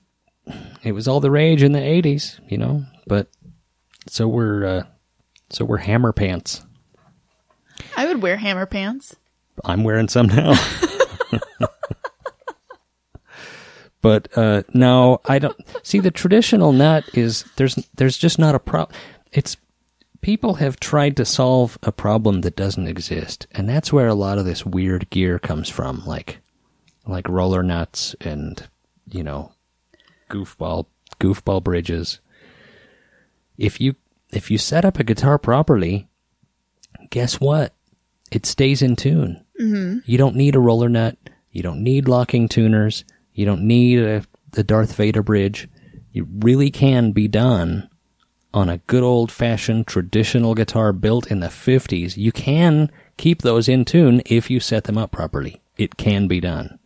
[0.84, 3.30] it was all the rage in the 80s, you know, but
[4.08, 4.84] so we're uh
[5.50, 6.66] so we're hammer pants.
[7.96, 9.16] I would wear hammer pants.
[9.64, 10.54] I'm wearing some now.
[14.02, 18.60] but uh no, I don't see the traditional nut is there's there's just not a
[18.60, 18.98] problem.
[19.32, 19.58] It's
[20.22, 24.38] people have tried to solve a problem that doesn't exist, and that's where a lot
[24.38, 26.40] of this weird gear comes from, like
[27.06, 28.68] like roller nuts and
[29.10, 29.52] you know
[30.30, 30.86] goofball
[31.20, 32.20] goofball bridges.
[33.58, 33.96] If you
[34.32, 36.08] if you set up a guitar properly,
[37.10, 37.74] guess what?
[38.32, 39.44] It stays in tune.
[39.60, 40.00] Mm-hmm.
[40.06, 41.18] You don't need a roller nut.
[41.52, 43.04] You don't need locking tuners.
[43.34, 45.68] You don't need a, the Darth Vader bridge.
[46.12, 47.90] You really can be done
[48.54, 53.70] on a good old fashioned traditional guitar built in the 50s, you can keep those
[53.70, 55.62] in tune if you set them up properly.
[55.78, 56.80] It can be done.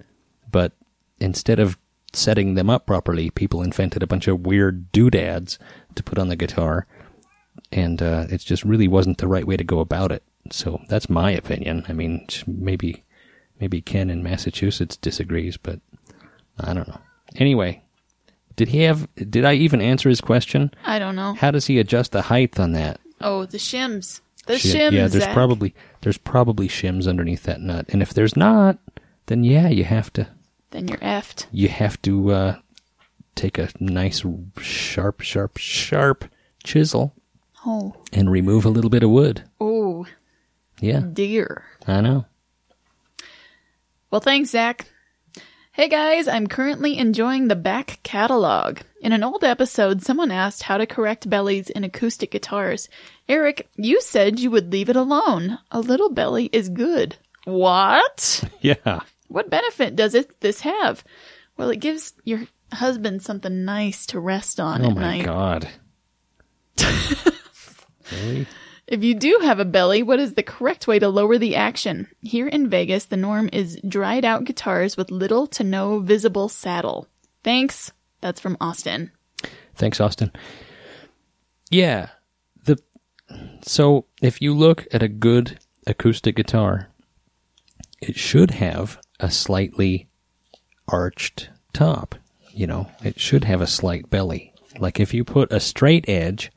[0.51, 0.73] But
[1.19, 1.77] instead of
[2.11, 5.57] setting them up properly, people invented a bunch of weird doodads
[5.95, 6.85] to put on the guitar,
[7.73, 10.23] and uh, it just really wasn't the right way to go about it.
[10.51, 11.85] So that's my opinion.
[11.89, 13.03] I mean, maybe
[13.59, 15.79] maybe Ken in Massachusetts disagrees, but
[16.59, 16.99] I don't know.
[17.35, 17.81] Anyway,
[18.55, 19.07] did he have?
[19.15, 20.71] Did I even answer his question?
[20.85, 21.33] I don't know.
[21.33, 22.99] How does he adjust the height on that?
[23.21, 24.21] Oh, the shims.
[24.45, 24.91] The Shim- shims.
[24.91, 25.33] yeah, there's Zach.
[25.33, 28.77] probably there's probably shims underneath that nut, and if there's not,
[29.27, 30.27] then yeah, you have to
[30.71, 31.45] Then you're effed.
[31.53, 32.55] you have to uh,
[33.35, 34.25] take a nice
[34.59, 36.25] sharp, sharp, sharp
[36.61, 37.15] chisel
[37.65, 37.95] Oh.
[38.11, 39.43] and remove a little bit of wood.
[39.59, 40.05] Oh,
[40.81, 41.63] Yeah, dear.
[41.87, 42.25] I know.
[44.11, 44.87] Well, thanks, Zach.
[45.71, 48.79] Hey guys, I'm currently enjoying the back catalog.
[49.01, 52.89] In an old episode, someone asked how to correct bellies in acoustic guitars.
[53.27, 55.57] Eric, you said you would leave it alone.
[55.71, 57.15] A little belly is good.
[57.45, 58.43] What?
[58.61, 58.99] Yeah.
[59.29, 61.03] What benefit does it this have?
[61.57, 62.41] Well, it gives your
[62.71, 65.27] husband something nice to rest on Oh at night.
[65.27, 65.69] Oh my god.
[68.11, 68.47] really?
[68.87, 72.07] If you do have a belly, what is the correct way to lower the action?
[72.21, 77.07] Here in Vegas, the norm is dried out guitars with little to no visible saddle.
[77.43, 77.91] Thanks.
[78.19, 79.11] That's from Austin.
[79.75, 80.31] Thanks, Austin.
[81.69, 82.09] Yeah.
[82.65, 82.77] The
[83.61, 86.89] so if you look at a good acoustic guitar,
[88.01, 90.09] it should have a slightly
[90.87, 92.15] arched top.
[92.51, 94.53] You know, it should have a slight belly.
[94.77, 96.51] Like if you put a straight edge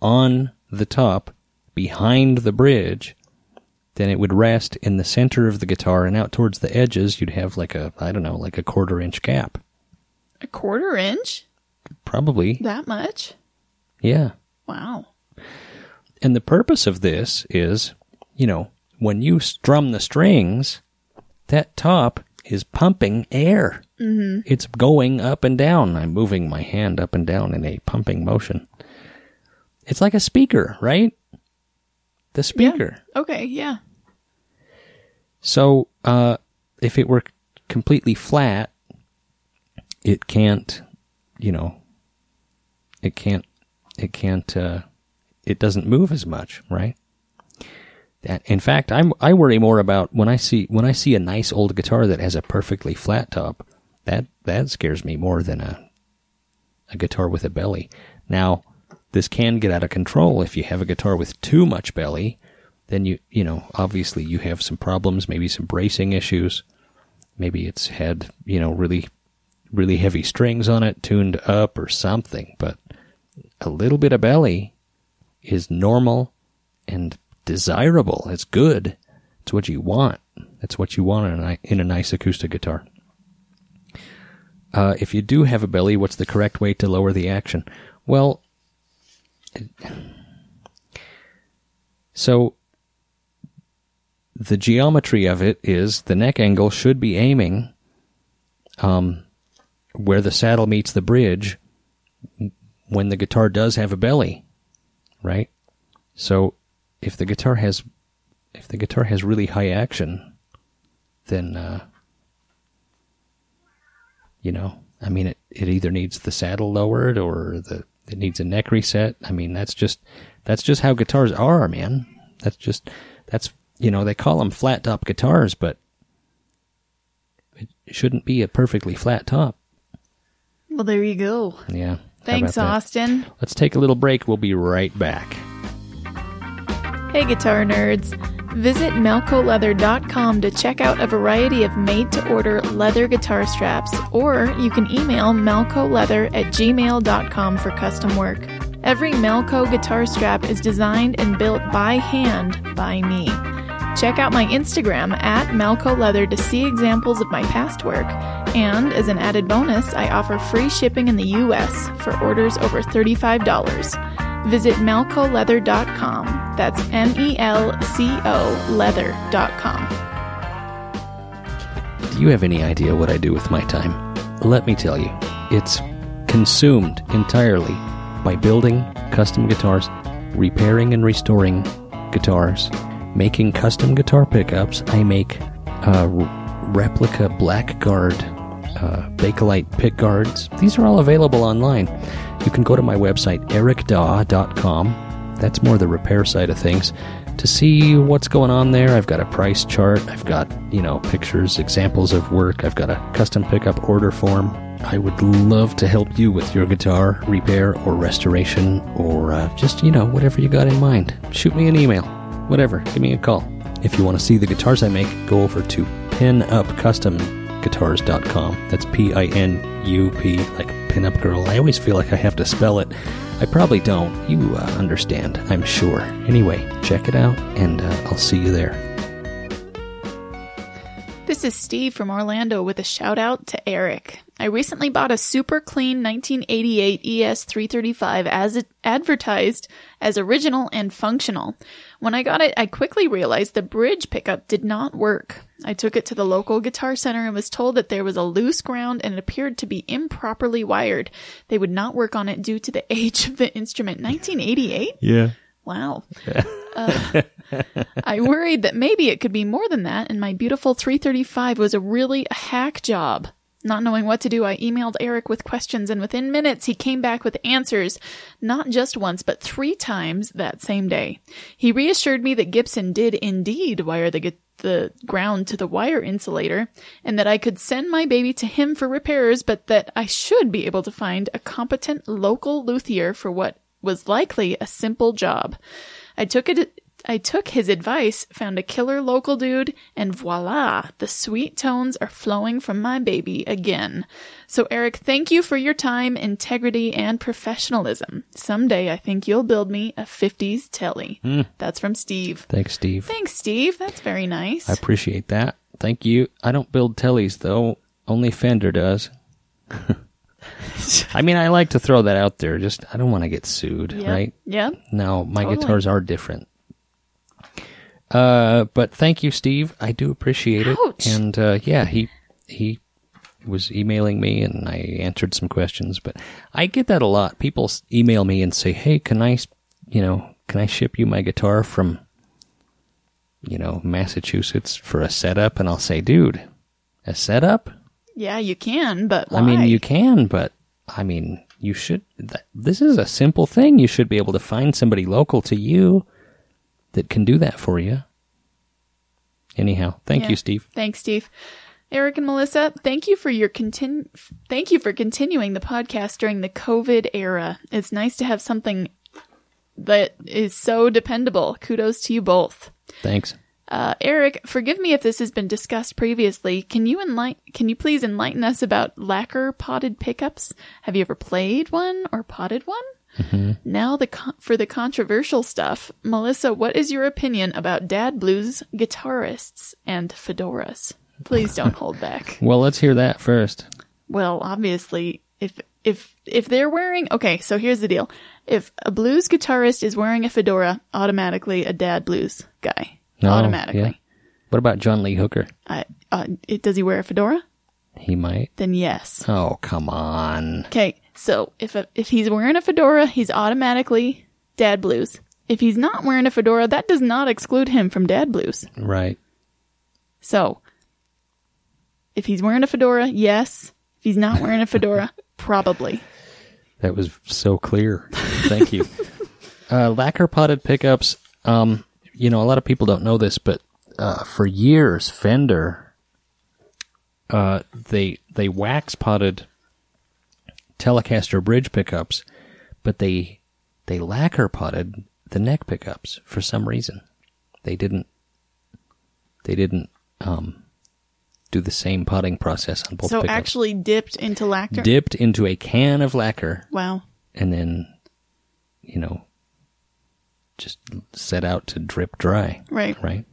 [0.00, 1.32] on the top
[1.74, 3.16] behind the bridge,
[3.94, 7.20] then it would rest in the center of the guitar and out towards the edges
[7.20, 9.58] you'd have like a I don't know, like a quarter inch gap.
[10.40, 11.46] A quarter inch?
[12.04, 12.58] Probably.
[12.60, 13.34] That much?
[14.00, 14.32] Yeah.
[14.66, 15.06] Wow.
[16.22, 17.94] And the purpose of this is,
[18.36, 20.82] you know, when you strum the strings,
[21.48, 23.82] that top is pumping air.
[23.98, 24.40] Mm-hmm.
[24.44, 25.96] It's going up and down.
[25.96, 28.66] I'm moving my hand up and down in a pumping motion.
[29.86, 31.12] It's like a speaker, right?
[32.34, 32.98] The speaker.
[33.16, 33.78] Okay, yeah.
[35.40, 36.36] So, uh,
[36.82, 37.22] if it were
[37.68, 38.70] completely flat,
[40.04, 40.82] it can't,
[41.38, 41.76] you know,
[43.02, 43.44] it can't,
[43.98, 44.82] it can't, uh,
[45.44, 46.96] it doesn't move as much, right?
[48.22, 51.18] That, in fact, I'm, I worry more about when I see, when I see a
[51.20, 53.66] nice old guitar that has a perfectly flat top,
[54.04, 55.90] that, that scares me more than a,
[56.90, 57.88] a guitar with a belly.
[58.28, 58.62] Now,
[59.12, 60.42] this can get out of control.
[60.42, 62.38] If you have a guitar with too much belly,
[62.88, 66.62] then you you know obviously you have some problems maybe some bracing issues.
[67.38, 69.08] Maybe it's had you know really
[69.72, 72.54] really heavy strings on it tuned up or something.
[72.58, 72.78] But
[73.60, 74.74] a little bit of belly
[75.42, 76.32] is normal
[76.88, 78.26] and desirable.
[78.30, 78.96] It's good.
[79.42, 80.20] It's what you want.
[80.62, 82.84] It's what you want in a, in a nice acoustic guitar.
[84.72, 87.64] Uh, if you do have a belly what's the correct way to lower the action?
[88.06, 88.42] Well
[92.12, 92.54] so
[94.36, 97.72] the geometry of it is the neck angle should be aiming
[98.78, 99.24] um,
[99.94, 101.58] where the saddle meets the bridge
[102.88, 104.44] when the guitar does have a belly,
[105.22, 105.50] right?
[106.14, 106.54] So
[107.00, 107.82] if the guitar has
[108.54, 110.34] if the guitar has really high action,
[111.26, 111.86] then uh,
[114.42, 118.40] you know, I mean, it it either needs the saddle lowered or the it needs
[118.40, 119.16] a neck reset.
[119.22, 120.00] I mean, that's just
[120.44, 122.06] that's just how guitars are, man.
[122.40, 122.90] That's just
[123.26, 125.78] that's you know they call them flat top guitars, but
[127.56, 129.56] it shouldn't be a perfectly flat top.
[130.68, 131.54] Well, there you go.
[131.68, 131.98] Yeah.
[132.22, 132.74] Thanks, about that?
[132.76, 133.26] Austin.
[133.40, 134.28] Let's take a little break.
[134.28, 135.32] We'll be right back.
[137.12, 138.14] Hey, guitar nerds.
[138.56, 144.54] Visit melcoleather.com to check out a variety of made to order leather guitar straps, or
[144.58, 148.46] you can email melcoleather at gmail.com for custom work.
[148.82, 153.26] Every Melco guitar strap is designed and built by hand by me.
[153.96, 158.06] Check out my Instagram at Melco Leather to see examples of my past work.
[158.56, 162.82] And as an added bonus, I offer free shipping in the US for orders over
[162.82, 164.29] $35.
[164.48, 166.54] Visit melcoleather.com.
[166.56, 169.88] That's M E L C O leather.com.
[172.12, 174.14] Do you have any idea what I do with my time?
[174.40, 175.10] Let me tell you,
[175.50, 175.80] it's
[176.26, 177.74] consumed entirely
[178.24, 179.88] by building custom guitars,
[180.34, 181.62] repairing and restoring
[182.12, 182.70] guitars,
[183.14, 184.82] making custom guitar pickups.
[184.88, 186.08] I make r-
[186.72, 188.14] replica Blackguard
[188.76, 190.48] uh, Bakelite pick guards.
[190.58, 191.86] These are all available online.
[192.44, 195.34] You can go to my website, ericdaw.com.
[195.38, 196.92] That's more the repair side of things.
[197.38, 200.06] To see what's going on there, I've got a price chart.
[200.08, 202.64] I've got, you know, pictures, examples of work.
[202.64, 204.54] I've got a custom pickup order form.
[204.82, 209.82] I would love to help you with your guitar repair or restoration or uh, just,
[209.82, 211.14] you know, whatever you got in mind.
[211.32, 212.02] Shoot me an email.
[212.48, 212.80] Whatever.
[212.80, 213.42] Give me a call.
[213.82, 215.86] If you want to see the guitars I make, go over to
[217.60, 218.68] pinupcustomguitars.com.
[218.68, 221.46] That's P I N U P, like pinup girl.
[221.48, 222.88] I always feel like I have to spell it.
[223.40, 224.28] I probably don't.
[224.28, 226.02] You uh, understand, I'm sure.
[226.26, 228.86] Anyway, check it out, and uh, I'll see you there.
[231.26, 234.20] This is Steve from Orlando with a shout out to Eric.
[234.38, 239.68] I recently bought a super clean 1988 ES335 as it advertised
[240.00, 241.54] as original and functional.
[242.00, 245.44] When I got it, I quickly realized the bridge pickup did not work.
[245.64, 248.22] I took it to the local guitar center and was told that there was a
[248.22, 251.10] loose ground and it appeared to be improperly wired.
[251.48, 254.00] They would not work on it due to the age of the instrument.
[254.00, 254.94] 1988?
[255.00, 255.30] Yeah.
[255.64, 256.04] Wow.
[256.74, 257.22] Uh,
[258.04, 261.74] I worried that maybe it could be more than that, and my beautiful 335 was
[261.74, 263.28] a really a hack job.
[263.62, 267.02] Not knowing what to do, I emailed Eric with questions, and within minutes, he came
[267.02, 267.98] back with answers,
[268.40, 271.20] not just once, but three times that same day.
[271.58, 276.00] He reassured me that Gibson did indeed wire the, gu- the ground to the wire
[276.00, 276.68] insulator,
[277.04, 280.50] and that I could send my baby to him for repairs, but that I should
[280.50, 285.56] be able to find a competent local luthier for what was likely a simple job.
[286.16, 286.79] I took it.
[287.04, 292.08] I took his advice, found a killer local dude, and voila, the sweet tones are
[292.08, 294.06] flowing from my baby again.
[294.46, 298.24] So, Eric, thank you for your time, integrity, and professionalism.
[298.34, 301.20] Someday I think you'll build me a 50s Tele.
[301.22, 301.42] Hmm.
[301.58, 302.46] That's from Steve.
[302.48, 303.04] Thanks, Steve.
[303.04, 303.78] Thanks, Steve.
[303.78, 304.68] That's very nice.
[304.68, 305.56] I appreciate that.
[305.78, 306.28] Thank you.
[306.42, 307.78] I don't build Teles, though.
[308.06, 309.10] Only Fender does.
[311.14, 312.58] I mean, I like to throw that out there.
[312.58, 314.10] Just, I don't want to get sued, yeah.
[314.10, 314.34] right?
[314.44, 314.70] Yeah.
[314.92, 315.60] No, my Totally.
[315.60, 316.48] guitars are different.
[318.10, 319.74] Uh, but thank you, Steve.
[319.80, 320.76] I do appreciate it.
[320.86, 321.06] Ouch.
[321.06, 322.08] And uh, yeah, he
[322.48, 322.80] he
[323.46, 326.00] was emailing me, and I answered some questions.
[326.00, 326.16] But
[326.52, 327.38] I get that a lot.
[327.38, 329.38] People email me and say, "Hey, can I,
[329.88, 332.00] you know, can I ship you my guitar from,
[333.42, 336.42] you know, Massachusetts for a setup?" And I'll say, "Dude,
[337.06, 337.70] a setup?
[338.16, 339.38] Yeah, you can, but why?
[339.38, 340.52] I mean, you can, but
[340.88, 342.02] I mean, you should.
[342.18, 343.78] Th- this is a simple thing.
[343.78, 346.04] You should be able to find somebody local to you
[346.92, 348.02] that can do that for you.
[349.56, 350.30] Anyhow, thank Yeah.
[350.30, 350.68] you, Steve.
[350.74, 351.28] Thanks, Steve.
[351.92, 354.06] Eric and Melissa, thank you for your continu-
[354.48, 357.58] thank you for continuing the podcast during the COVID era.
[357.72, 358.88] It's nice to have something
[359.76, 361.56] that is so dependable.
[361.60, 362.70] Kudos to you both.
[363.02, 363.34] Thanks.
[363.66, 366.62] Uh, Eric, forgive me if this has been discussed previously.
[366.62, 370.52] Can you enlighten, can you please enlighten us about lacquer potted pickups?
[370.82, 372.82] Have you ever played one or potted one?
[373.64, 378.62] Now the con- for the controversial stuff, Melissa, what is your opinion about dad blues
[378.74, 380.92] guitarists and fedoras?
[381.24, 382.38] Please don't hold back.
[382.42, 383.66] Well, let's hear that first.
[384.08, 385.52] Well, obviously, if
[385.84, 388.10] if if they're wearing okay, so here's the deal:
[388.46, 393.80] if a blues guitarist is wearing a fedora, automatically a dad blues guy, Oh, automatically.
[393.80, 393.92] yeah.
[394.48, 395.46] What about John Lee Hooker?
[395.66, 397.42] I, uh, it, does he wear a fedora?
[397.96, 398.50] He might.
[398.56, 399.24] Then yes.
[399.28, 400.64] Oh, come on.
[400.66, 404.26] Okay, so if a, if he's wearing a fedora, he's automatically
[404.56, 405.20] dad blues.
[405.48, 408.64] If he's not wearing a fedora, that does not exclude him from dad blues.
[408.76, 409.18] Right.
[410.20, 410.60] So,
[412.14, 413.72] if he's wearing a fedora, yes.
[413.98, 416.00] If he's not wearing a fedora, probably.
[416.80, 418.08] That was so clear.
[418.12, 418.86] Thank you.
[419.70, 421.16] uh, lacquer potted pickups.
[421.44, 421.84] Um,
[422.14, 423.60] you know, a lot of people don't know this, but
[423.98, 425.89] uh, for years, Fender,
[427.32, 429.46] uh, they they wax potted
[430.78, 432.24] Telecaster bridge pickups,
[432.82, 433.40] but they
[433.86, 437.00] they lacquer potted the neck pickups for some reason.
[437.62, 438.06] They didn't
[439.44, 440.64] they didn't um,
[441.50, 443.36] do the same potting process on both so pickups.
[443.36, 444.82] actually dipped into lacquer.
[444.82, 447.02] dipped into a can of lacquer wow.
[447.34, 447.86] and then
[448.82, 449.22] you know
[450.58, 450.78] just
[451.12, 453.02] set out to drip dry Right.
[453.02, 453.24] right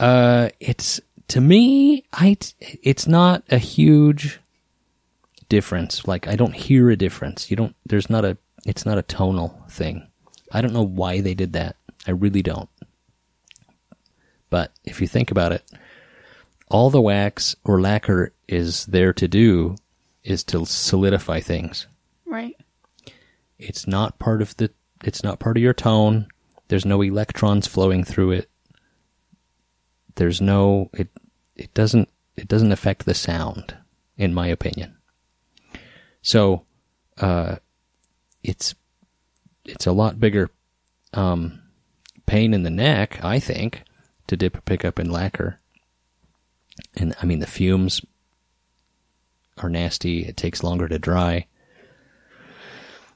[0.00, 0.98] uh it's
[1.30, 2.36] to me i
[2.82, 4.40] it's not a huge
[5.48, 6.06] difference.
[6.06, 7.50] Like i don't hear a difference.
[7.50, 10.06] You don't there's not a it's not a tonal thing.
[10.52, 11.76] I don't know why they did that.
[12.06, 12.68] I really don't.
[14.50, 15.62] But if you think about it
[16.68, 19.76] all the wax or lacquer is there to do
[20.22, 21.86] is to solidify things.
[22.26, 22.56] Right.
[23.58, 24.70] it's not part of the
[25.04, 26.26] it's not part of your tone.
[26.68, 28.50] There's no electrons flowing through it
[30.20, 31.08] there's no it
[31.56, 32.06] it doesn't
[32.36, 33.74] it doesn't affect the sound
[34.18, 34.94] in my opinion.
[36.20, 36.66] So,
[37.16, 37.56] uh,
[38.42, 38.74] it's
[39.64, 40.50] it's a lot bigger
[41.14, 41.62] um,
[42.26, 43.82] pain in the neck, I think,
[44.26, 45.58] to dip a pickup in lacquer.
[46.98, 48.02] And I mean, the fumes
[49.56, 50.26] are nasty.
[50.26, 51.46] It takes longer to dry.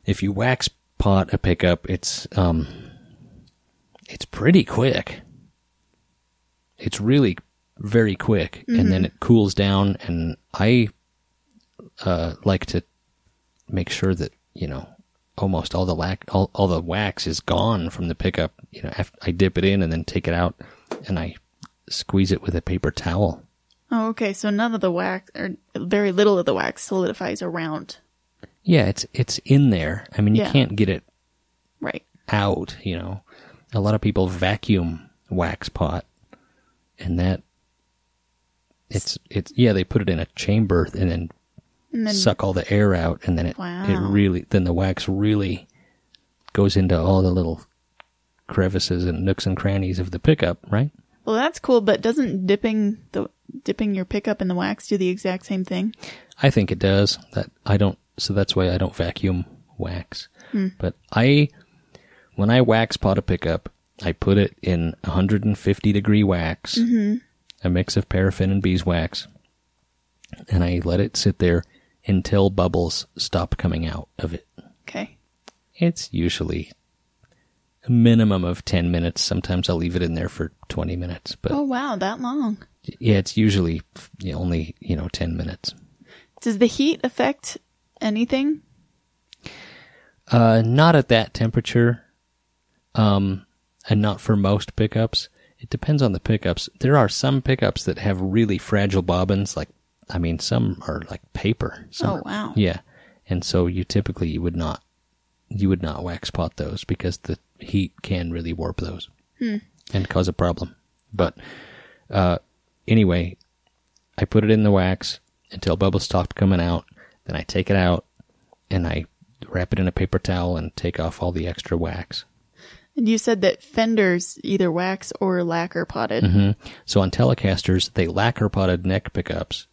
[0.07, 2.67] If you wax pot a pickup, it's um,
[4.09, 5.21] it's pretty quick.
[6.79, 7.37] It's really
[7.79, 9.97] very quick, and then it cools down.
[10.03, 10.89] And I
[12.05, 12.83] uh, like to
[13.69, 14.89] make sure that you know
[15.39, 18.53] almost all the lac- all, all the wax is gone from the pickup.
[18.71, 20.55] You know, I dip it in and then take it out,
[21.09, 21.37] and I
[21.89, 23.43] squeeze it with a paper towel.
[23.91, 24.33] Oh, okay.
[24.33, 27.99] So none of the wax, or very little of the wax, solidifies around.
[28.63, 30.07] Yeah, it's it's in there.
[30.17, 30.53] I mean, you Yeah.
[30.53, 31.03] can't get it
[31.81, 32.05] Right.
[32.29, 32.77] out.
[32.83, 33.21] You know,
[33.73, 36.05] a lot of people vacuum wax pot,
[36.99, 37.43] and that
[38.91, 41.31] it's it's yeah they put it in a chamber and then
[41.93, 45.09] And then suck all the air out, and then it it really then the wax
[45.09, 45.69] really
[46.53, 47.61] goes into all the little
[48.47, 50.91] crevices and nooks and crannies of the pickup, right?
[51.25, 53.29] Well, that's cool, but doesn't dipping the
[53.63, 55.95] dipping your pickup in the wax do the exact same thing?
[56.43, 57.19] I think it does.
[57.33, 57.99] That I don't.
[58.19, 59.45] So that's why I don't vacuum
[59.79, 60.29] wax.
[60.53, 60.69] Hmm.
[60.79, 61.49] But I,
[62.37, 63.71] when I wax pot a pickup,
[64.03, 69.29] I put it in 150 degree wax, a mix of paraffin and beeswax,
[70.49, 71.63] and I let it sit there
[72.07, 74.47] until bubbles stop coming out of it.
[74.83, 75.17] Okay.
[75.77, 76.73] It's usually
[77.87, 79.23] a minimum of 10 minutes.
[79.23, 82.59] Sometimes I'll leave it in there for 20 minutes, but Oh wow, that long.
[82.83, 83.83] yeah, it's usually
[84.33, 85.75] only, you know, 10 minutes.
[86.41, 87.59] Does the heat affect
[88.01, 88.61] anything?
[90.31, 92.03] Uh, not at that temperature.
[92.95, 93.47] Um,
[93.89, 95.29] and not for most pickups.
[95.59, 96.69] It depends on the pickups.
[96.81, 99.57] There are some pickups that have really fragile bobbins.
[99.57, 99.69] Like,
[100.11, 101.87] I mean, some are like paper.
[101.91, 102.53] Some Oh, are- wow.
[102.57, 102.81] Yeah,
[103.29, 104.83] and so you typically you would not,
[105.49, 109.09] you would not wax pot those because the heat can really warp those
[109.93, 110.75] and cause a problem.
[111.13, 111.37] But
[112.11, 112.39] uh,
[112.89, 113.37] anyway,
[114.19, 115.21] I put it in the wax
[115.51, 116.85] until bubbles stopped coming out.
[117.25, 118.05] Then I take it out
[118.71, 119.07] and I
[119.49, 122.25] wrap it in a paper towel and take off all the extra wax.
[122.97, 126.25] And you said that Fenders either wax or lacquer potted.
[126.25, 126.51] hmm
[126.85, 129.67] So on Telecasters, they lacquer potted neck pickups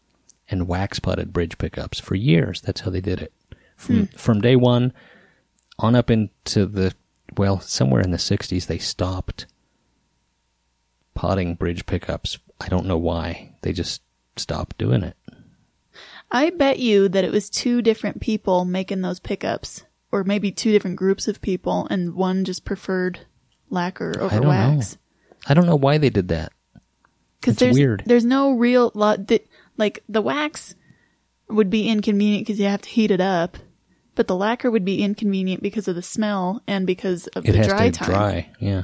[0.50, 2.62] and wax potted bridge pickups for years.
[2.62, 3.34] That's how they did it.
[3.78, 4.94] From from day one
[5.80, 6.94] on up into the
[7.38, 9.48] well, somewhere in the '60s, they stopped
[11.16, 12.38] potting bridge pickups.
[12.60, 13.56] I don't know why.
[13.62, 14.02] They just
[14.36, 15.18] stopped doing it.
[16.32, 20.72] I bet you that it was two different people making those pickups, or maybe two
[20.72, 23.20] different groups of people, and one just preferred
[23.70, 24.94] lacquer I over don't wax.
[24.94, 24.98] know.
[25.48, 26.52] I don't know why they did that.
[27.40, 28.04] Because It's there's weird.
[28.06, 29.48] there's no real lot that
[29.78, 30.76] like the wax
[31.50, 33.58] would be inconvenient because you have to heat it up,
[34.16, 37.64] but the lacquer would be inconvenient because of the smell and because of It the
[37.64, 38.10] dry to time.
[38.10, 38.50] dry.
[38.60, 38.84] Yeah.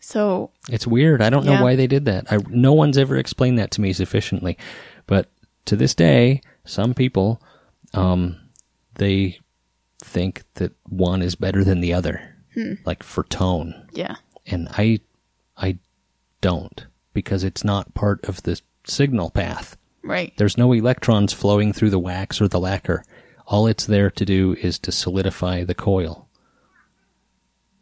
[0.00, 1.20] So It's weird.
[1.20, 2.32] I don't know why they did that.
[2.32, 4.56] I, no one's ever explained that to me sufficiently.
[5.06, 5.28] But
[5.66, 7.42] to this day, some people,
[7.94, 8.36] um,
[8.94, 9.40] they
[10.00, 12.74] think that one is better than the other, hmm.
[12.84, 13.86] like for tone.
[13.92, 15.00] yeah, And I,
[15.56, 15.78] I
[16.40, 19.76] don't because it's not part of the signal path.
[20.02, 20.32] right.
[20.36, 23.04] There's no electrons flowing through the wax or the lacquer.
[23.46, 26.28] All it's there to do is to solidify the coil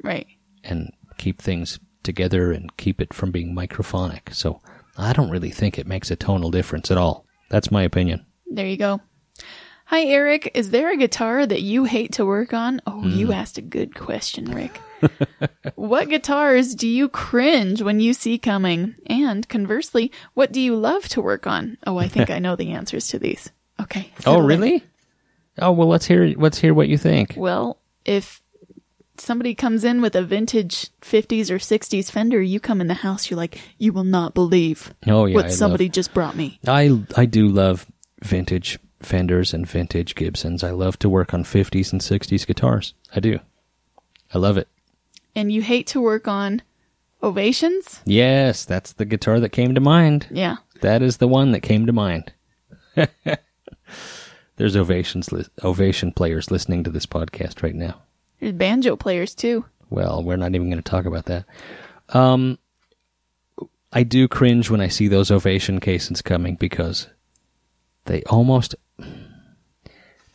[0.03, 0.27] Right.
[0.65, 4.33] and keep things together and keep it from being microphonic.
[4.35, 4.61] So
[4.97, 7.27] I don't really think it makes a tonal difference at all.
[7.51, 8.25] That's my opinion.
[8.47, 9.01] There you go.
[9.87, 10.51] Hi, Eric.
[10.55, 12.81] Is there a guitar that you hate to work on?
[12.87, 13.11] Oh, Hmm.
[13.11, 14.81] you asked a good question, Rick.
[15.77, 18.97] what guitars do you cringe when you see coming?
[19.07, 21.79] And conversely, what do you love to work on?
[21.87, 23.51] Oh, I think I know the answers to these.
[23.81, 24.11] Okay.
[24.21, 24.47] Oh, settle in.
[24.47, 24.85] really?
[25.59, 27.35] Oh, well, let's hear let's hear what you think.
[27.37, 28.43] Well, if
[29.19, 33.31] somebody comes in with a vintage 50s or 60s Fender, you come in the house,
[33.31, 35.37] you're like, you will not believe Oh, yeah.
[35.37, 36.59] what I somebody just brought me.
[36.67, 37.87] I I do love
[38.23, 40.65] vintage Fenders and vintage Gibsons.
[40.65, 42.95] I love to work on 50s and 60s guitars.
[43.15, 43.39] I do.
[44.35, 44.69] I love it.
[45.35, 46.63] And you hate to work on
[47.23, 48.01] Ovations?
[48.05, 50.27] Yes, that's the guitar that came to mind.
[50.31, 50.57] Yeah.
[50.81, 52.33] That is the one that came to mind.
[54.57, 58.03] There's ovations li- Ovation players listening to this podcast right now.
[58.41, 59.65] There's banjo players too.
[59.91, 61.45] Well, we're not even going to talk about that.
[62.11, 62.59] Um,
[63.93, 67.09] I do cringe when I see those Ovation cases coming because
[68.07, 68.75] they almost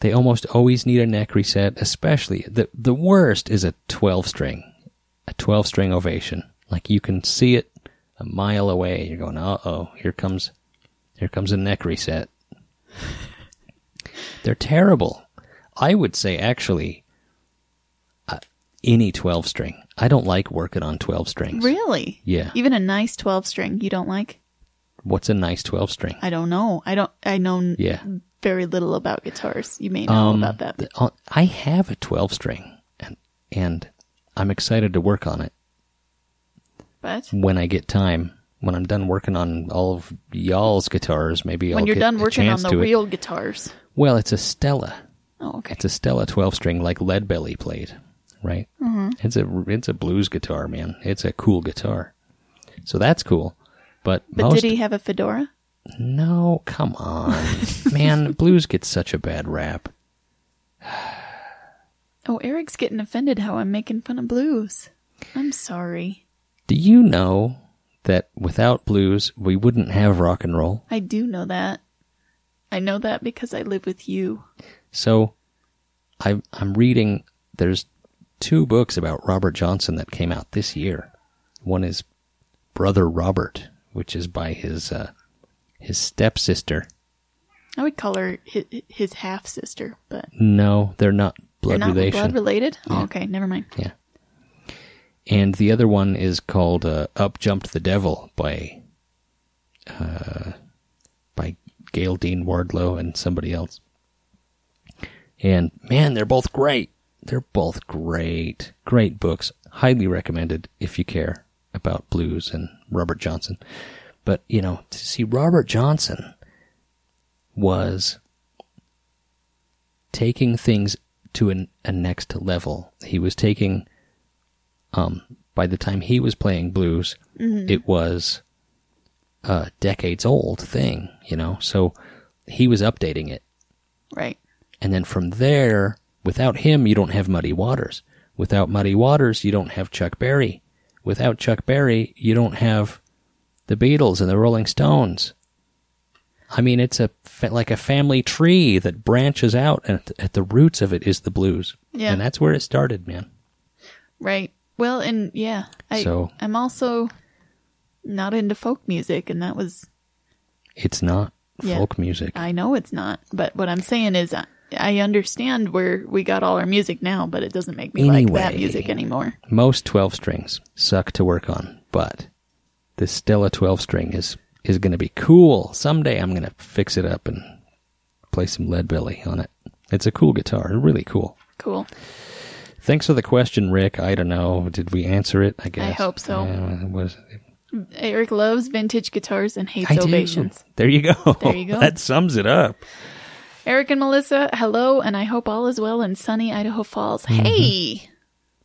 [0.02, 1.82] they almost always need a neck reset.
[1.82, 4.64] Especially the the worst is a twelve string,
[5.28, 6.43] a twelve string Ovation.
[6.70, 7.72] Like you can see it
[8.18, 9.08] a mile away.
[9.08, 10.52] You're going, uh oh, here comes
[11.18, 12.30] here comes a neck reset.
[14.43, 15.24] They're terrible.
[15.78, 17.04] I would say actually,
[18.28, 18.39] uh,
[18.84, 19.82] any twelve string.
[19.97, 21.64] I don't like working on twelve strings.
[21.64, 22.22] Really?
[22.24, 22.52] Yeah.
[22.56, 24.39] Even a nice 12 string you don't like?
[25.04, 26.16] What's a nice twelve string?
[26.22, 26.82] I don't know.
[26.86, 28.02] I don't, I know Yeah.
[28.41, 29.77] Very little about guitars.
[29.79, 30.77] You may know Um, about that.
[30.77, 33.17] th- uh, I have a twelve string, and
[33.51, 33.87] and
[34.37, 35.53] I'm excited to work on it
[37.01, 38.33] But when I get time.
[38.63, 42.47] When I'm done working on all of y'all's guitars, maybe when I'll you're done working
[42.47, 42.81] on the to it.
[42.83, 43.73] real guitars.
[43.95, 44.93] Well, it's a Stella.
[45.39, 45.73] Oh, okay.
[45.73, 47.91] It's a Stella 12 string like Lead Belly played,
[48.43, 48.69] right?
[48.79, 49.09] Mm-hmm.
[49.25, 50.95] It's a it's a blues guitar, man.
[51.03, 52.13] It's a cool guitar.
[52.85, 53.55] So that's cool.
[54.03, 55.49] But, But most did he have a fedora?
[55.99, 57.36] No, come on.
[57.91, 59.89] man, blues gets such a bad rap.
[62.27, 64.89] Oh, Eric's getting offended how I'm making fun of blues.
[65.36, 66.25] I'm sorry.
[66.67, 67.57] Do you know
[68.03, 70.86] that without blues, we wouldn't have rock and roll?
[70.89, 71.82] I do know that.
[72.71, 74.43] I know that because I live with you.
[74.91, 75.34] So
[76.19, 77.23] I I'm reading
[77.57, 77.86] there's
[78.39, 81.11] two books about Robert Johnson that came out this year.
[81.63, 82.03] One is
[82.73, 85.11] Brother Robert, which is by his uh,
[85.82, 86.88] his stepsister.
[87.77, 91.95] I would call her his, his half sister, but No, they're not blood they're not
[91.95, 92.19] relation.
[92.19, 92.77] blood related.
[92.89, 93.65] Oh, okay, never mind.
[93.77, 93.91] yeah.
[95.27, 98.82] And the other one is called uh, Up Jumped the Devil by
[99.88, 100.53] uh,
[101.36, 101.55] by
[101.91, 103.79] Gayle Dean Wardlow and somebody else.
[105.41, 106.91] And man, they're both great.
[107.23, 108.73] They're both great.
[108.86, 109.51] Great books.
[109.69, 113.57] Highly recommended if you care about blues and Robert Johnson.
[114.24, 116.34] But, you know, to see Robert Johnson
[117.55, 118.19] was
[120.11, 120.95] taking things
[121.34, 122.93] to an, a next level.
[123.03, 123.88] He was taking,
[124.93, 125.22] um,
[125.55, 127.15] by the time he was playing blues,
[127.69, 128.41] it was
[129.43, 131.57] a decades old thing, you know?
[131.59, 131.93] So
[132.45, 133.41] he was updating it.
[134.15, 134.38] Right.
[134.82, 138.03] And then from there, without him, you don't have Muddy Waters.
[138.38, 140.61] Without Muddy Waters, you don't have Chuck Berry.
[141.03, 143.01] Without Chuck Berry, you don't have
[143.72, 145.34] the Beatles and the Rolling Stones.
[146.49, 147.09] I mean, it's a
[147.49, 151.32] like a family tree that branches out, and at, the roots of it is the
[151.32, 151.78] blues.
[151.93, 152.11] Yeah.
[152.11, 153.32] and that's where it started, man.
[154.19, 154.51] Right.
[154.78, 157.07] Well, and yeah, I So- I'm also
[158.03, 159.86] not into folk music, and that was
[160.76, 161.32] It's not
[161.63, 161.78] Yeah.
[161.78, 162.32] folk music.
[162.36, 163.22] I know it's not.
[163.32, 164.45] But what I'm saying is, I,
[164.78, 168.32] I understand where we got all our music now, but it doesn't make me like
[168.34, 169.36] that music anymore.
[169.49, 172.28] Most 12 strings suck to work on, but
[172.97, 175.73] this Stella 12 string is is going to be cool.
[175.73, 177.41] Someday I'm going to fix it up and
[178.31, 179.49] play some Lead Belly on it.
[179.91, 181.37] It's a cool guitar, really cool.
[181.57, 181.87] Cool.
[182.81, 183.99] Thanks for the question, Rick.
[183.99, 185.55] I don't know, did we answer it?
[185.59, 185.89] I guess.
[185.89, 186.41] I hope so.
[186.41, 187.17] Uh, it was
[187.93, 190.01] Eric loves vintage guitars and hates I do.
[190.03, 190.63] Ovations.
[190.75, 191.33] There you go.
[191.41, 191.79] There you go.
[191.79, 192.75] that sums it up.
[193.65, 197.25] Eric and Melissa, hello, and I hope all is well in sunny Idaho Falls.
[197.27, 197.45] Mm-hmm.
[197.45, 198.09] Hey,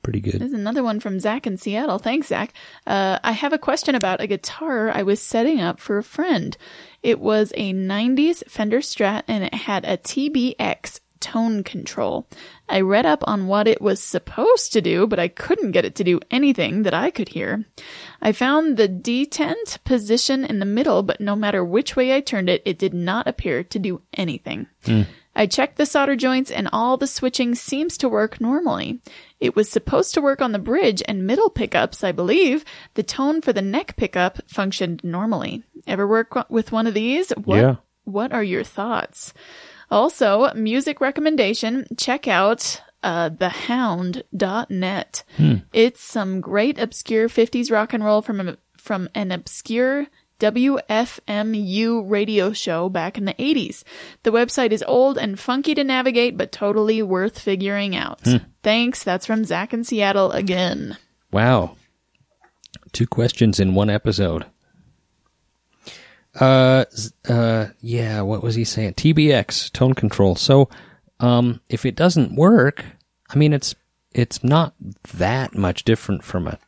[0.07, 0.41] Pretty good.
[0.41, 1.99] There's another one from Zach in Seattle.
[1.99, 2.53] Thanks, Zach.
[2.87, 6.57] Uh, I have a question about a guitar I was setting up for a friend.
[7.03, 12.29] It was a 90s Fender Strat and it had a TBX tone control.
[12.69, 15.97] I read up on what it was supposed to do, but I couldn't get it
[15.97, 17.65] to do anything that I could hear.
[18.23, 22.49] I found the detent position in the middle, but no matter which way I turned
[22.49, 24.69] it, it did not appear to do anything.
[25.37, 29.01] I checked the solder joints and all the switching seems to work normally.
[29.41, 32.65] It was supposed to work on the bridge and middle pickups, I believe.
[32.95, 35.63] The tone for the neck pickup functioned normally.
[35.87, 37.31] Ever work with one of these?
[37.31, 37.77] What, Yeah.
[38.05, 39.35] What are your thoughts?
[39.91, 45.25] Also, music recommendation, check out uh, thehound.net.
[45.73, 50.07] It's some great obscure 50s rock and roll from a, from an obscure
[50.39, 53.85] WFMU radio show back in the 80s.
[54.23, 58.21] The website is old and funky to navigate, but totally worth figuring out.
[58.63, 59.03] Thanks.
[59.03, 60.99] That's from Zach in Seattle again.
[61.33, 61.77] Wow.
[62.93, 64.45] Two questions in one episode.
[66.39, 66.85] Uh,
[67.29, 68.95] uh, yeah, what was he saying?
[68.95, 70.37] TBX, tone control.
[70.37, 70.69] So,
[71.19, 72.85] um, if it doesn't work,
[73.31, 73.75] I mean, it's,
[74.13, 74.75] it's not
[75.15, 76.59] that much different from a,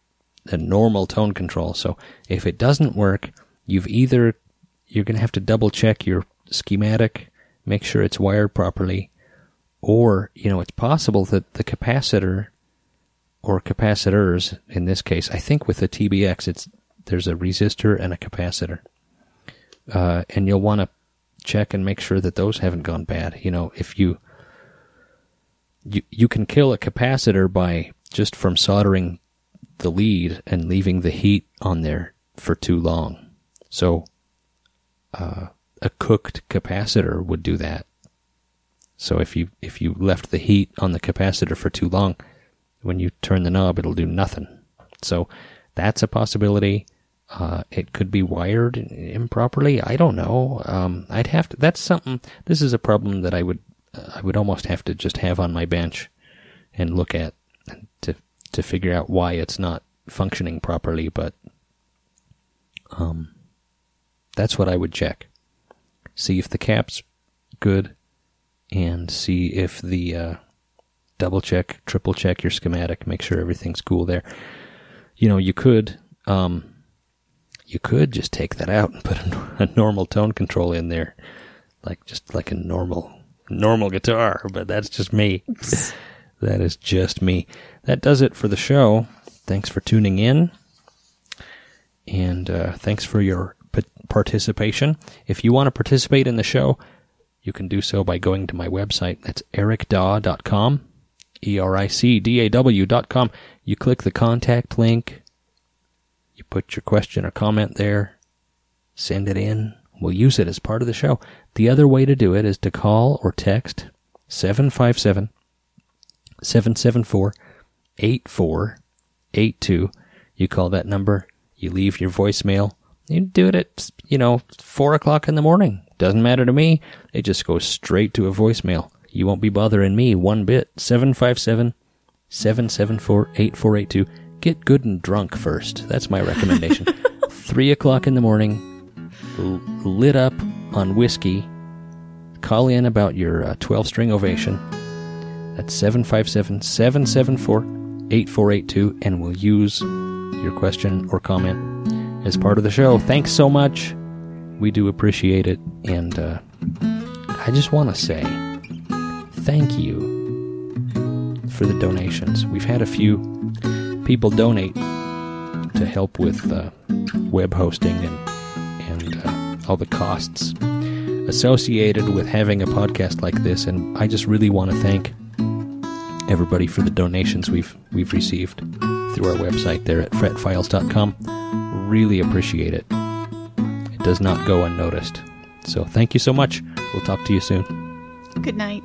[0.46, 1.74] a normal tone control.
[1.74, 1.98] So,
[2.28, 3.30] if it doesn't work,
[3.68, 4.34] you've either,
[4.88, 7.28] you're going to have to double check your schematic,
[7.64, 9.10] make sure it's wired properly,
[9.80, 12.48] or, you know, it's possible that the capacitor
[13.42, 15.30] or capacitors in this case.
[15.30, 16.68] I think with the TBX, it's
[17.04, 18.80] there's a resistor and a capacitor,
[19.92, 20.88] uh, and you'll want to
[21.44, 23.38] check and make sure that those haven't gone bad.
[23.42, 24.18] You know, if you
[25.84, 29.18] you you can kill a capacitor by just from soldering
[29.78, 33.27] the lead and leaving the heat on there for too long.
[33.70, 34.04] So,
[35.14, 35.48] uh,
[35.80, 37.86] a cooked capacitor would do that.
[38.96, 42.16] So if you if you left the heat on the capacitor for too long,
[42.82, 44.46] when you turn the knob, it'll do nothing.
[45.02, 45.28] So
[45.74, 46.86] that's a possibility.
[47.30, 49.80] Uh, it could be wired improperly.
[49.82, 50.62] I don't know.
[50.64, 51.56] Um, I'd have to.
[51.56, 52.20] That's something.
[52.46, 53.60] This is a problem that I would.
[53.94, 56.10] Uh, I would almost have to just have on my bench
[56.74, 57.34] and look at
[58.00, 58.16] to
[58.52, 61.08] to figure out why it's not functioning properly.
[61.08, 61.34] But
[62.90, 63.34] um,
[64.38, 65.26] that's what I would check.
[66.14, 67.02] See if the cap's
[67.58, 67.96] good,
[68.70, 70.34] and see if the uh,
[71.18, 74.22] double check, triple check your schematic, make sure everything's cool there.
[75.16, 75.98] You know, you could.
[76.26, 76.74] Um,
[77.66, 81.16] you could just take that out and put a, a normal tone control in there,
[81.84, 83.12] like just like a normal
[83.50, 84.46] normal guitar.
[84.52, 85.42] But that's just me.
[86.40, 87.48] that is just me.
[87.84, 89.08] That does it for the show.
[89.26, 90.52] Thanks for tuning in,
[92.06, 93.56] and uh, thanks for your
[94.08, 94.96] participation.
[95.26, 96.78] If you want to participate in the show,
[97.42, 99.22] you can do so by going to my website.
[99.22, 100.84] That's ericdaw.com.
[101.46, 103.30] E R I C D A W dot com.
[103.64, 105.22] You click the contact link.
[106.34, 108.18] You put your question or comment there.
[108.94, 109.74] Send it in.
[110.00, 111.20] We'll use it as part of the show.
[111.54, 113.88] The other way to do it is to call or text
[114.28, 115.30] 757
[116.42, 117.34] 774
[117.98, 119.90] 8482.
[120.36, 122.72] You call that number, you leave your voicemail.
[123.08, 125.80] You do it at, you know, 4 o'clock in the morning.
[125.96, 126.80] Doesn't matter to me.
[127.12, 128.90] It just goes straight to a voicemail.
[129.08, 130.70] You won't be bothering me one bit.
[130.76, 131.74] 757
[132.28, 134.06] 774 8482.
[134.40, 135.88] Get good and drunk first.
[135.88, 136.86] That's my recommendation.
[137.30, 138.92] 3 o'clock in the morning,
[139.38, 140.34] lit up
[140.72, 141.48] on whiskey.
[142.42, 144.56] Call in about your uh, 12 string ovation.
[145.56, 147.62] That's 757 774
[148.10, 151.67] 8482, and we'll use your question or comment
[152.24, 152.98] as part of the show.
[152.98, 153.94] Thanks so much.
[154.58, 155.58] We do appreciate it.
[155.84, 156.38] And uh,
[157.28, 158.22] I just want to say
[159.32, 160.00] thank you
[161.50, 162.46] for the donations.
[162.46, 163.18] We've had a few
[164.04, 166.70] people donate to help with uh,
[167.30, 168.28] web hosting and,
[169.02, 170.54] and uh, all the costs
[171.28, 173.66] associated with having a podcast like this.
[173.66, 175.12] And I just really want to thank
[176.30, 181.16] everybody for the donations we've we've received through our website there at fretfiles.com.
[181.88, 182.84] Really appreciate it.
[182.90, 185.22] It does not go unnoticed.
[185.64, 186.62] So thank you so much.
[186.92, 187.64] We'll talk to you soon.
[188.42, 188.82] Good night.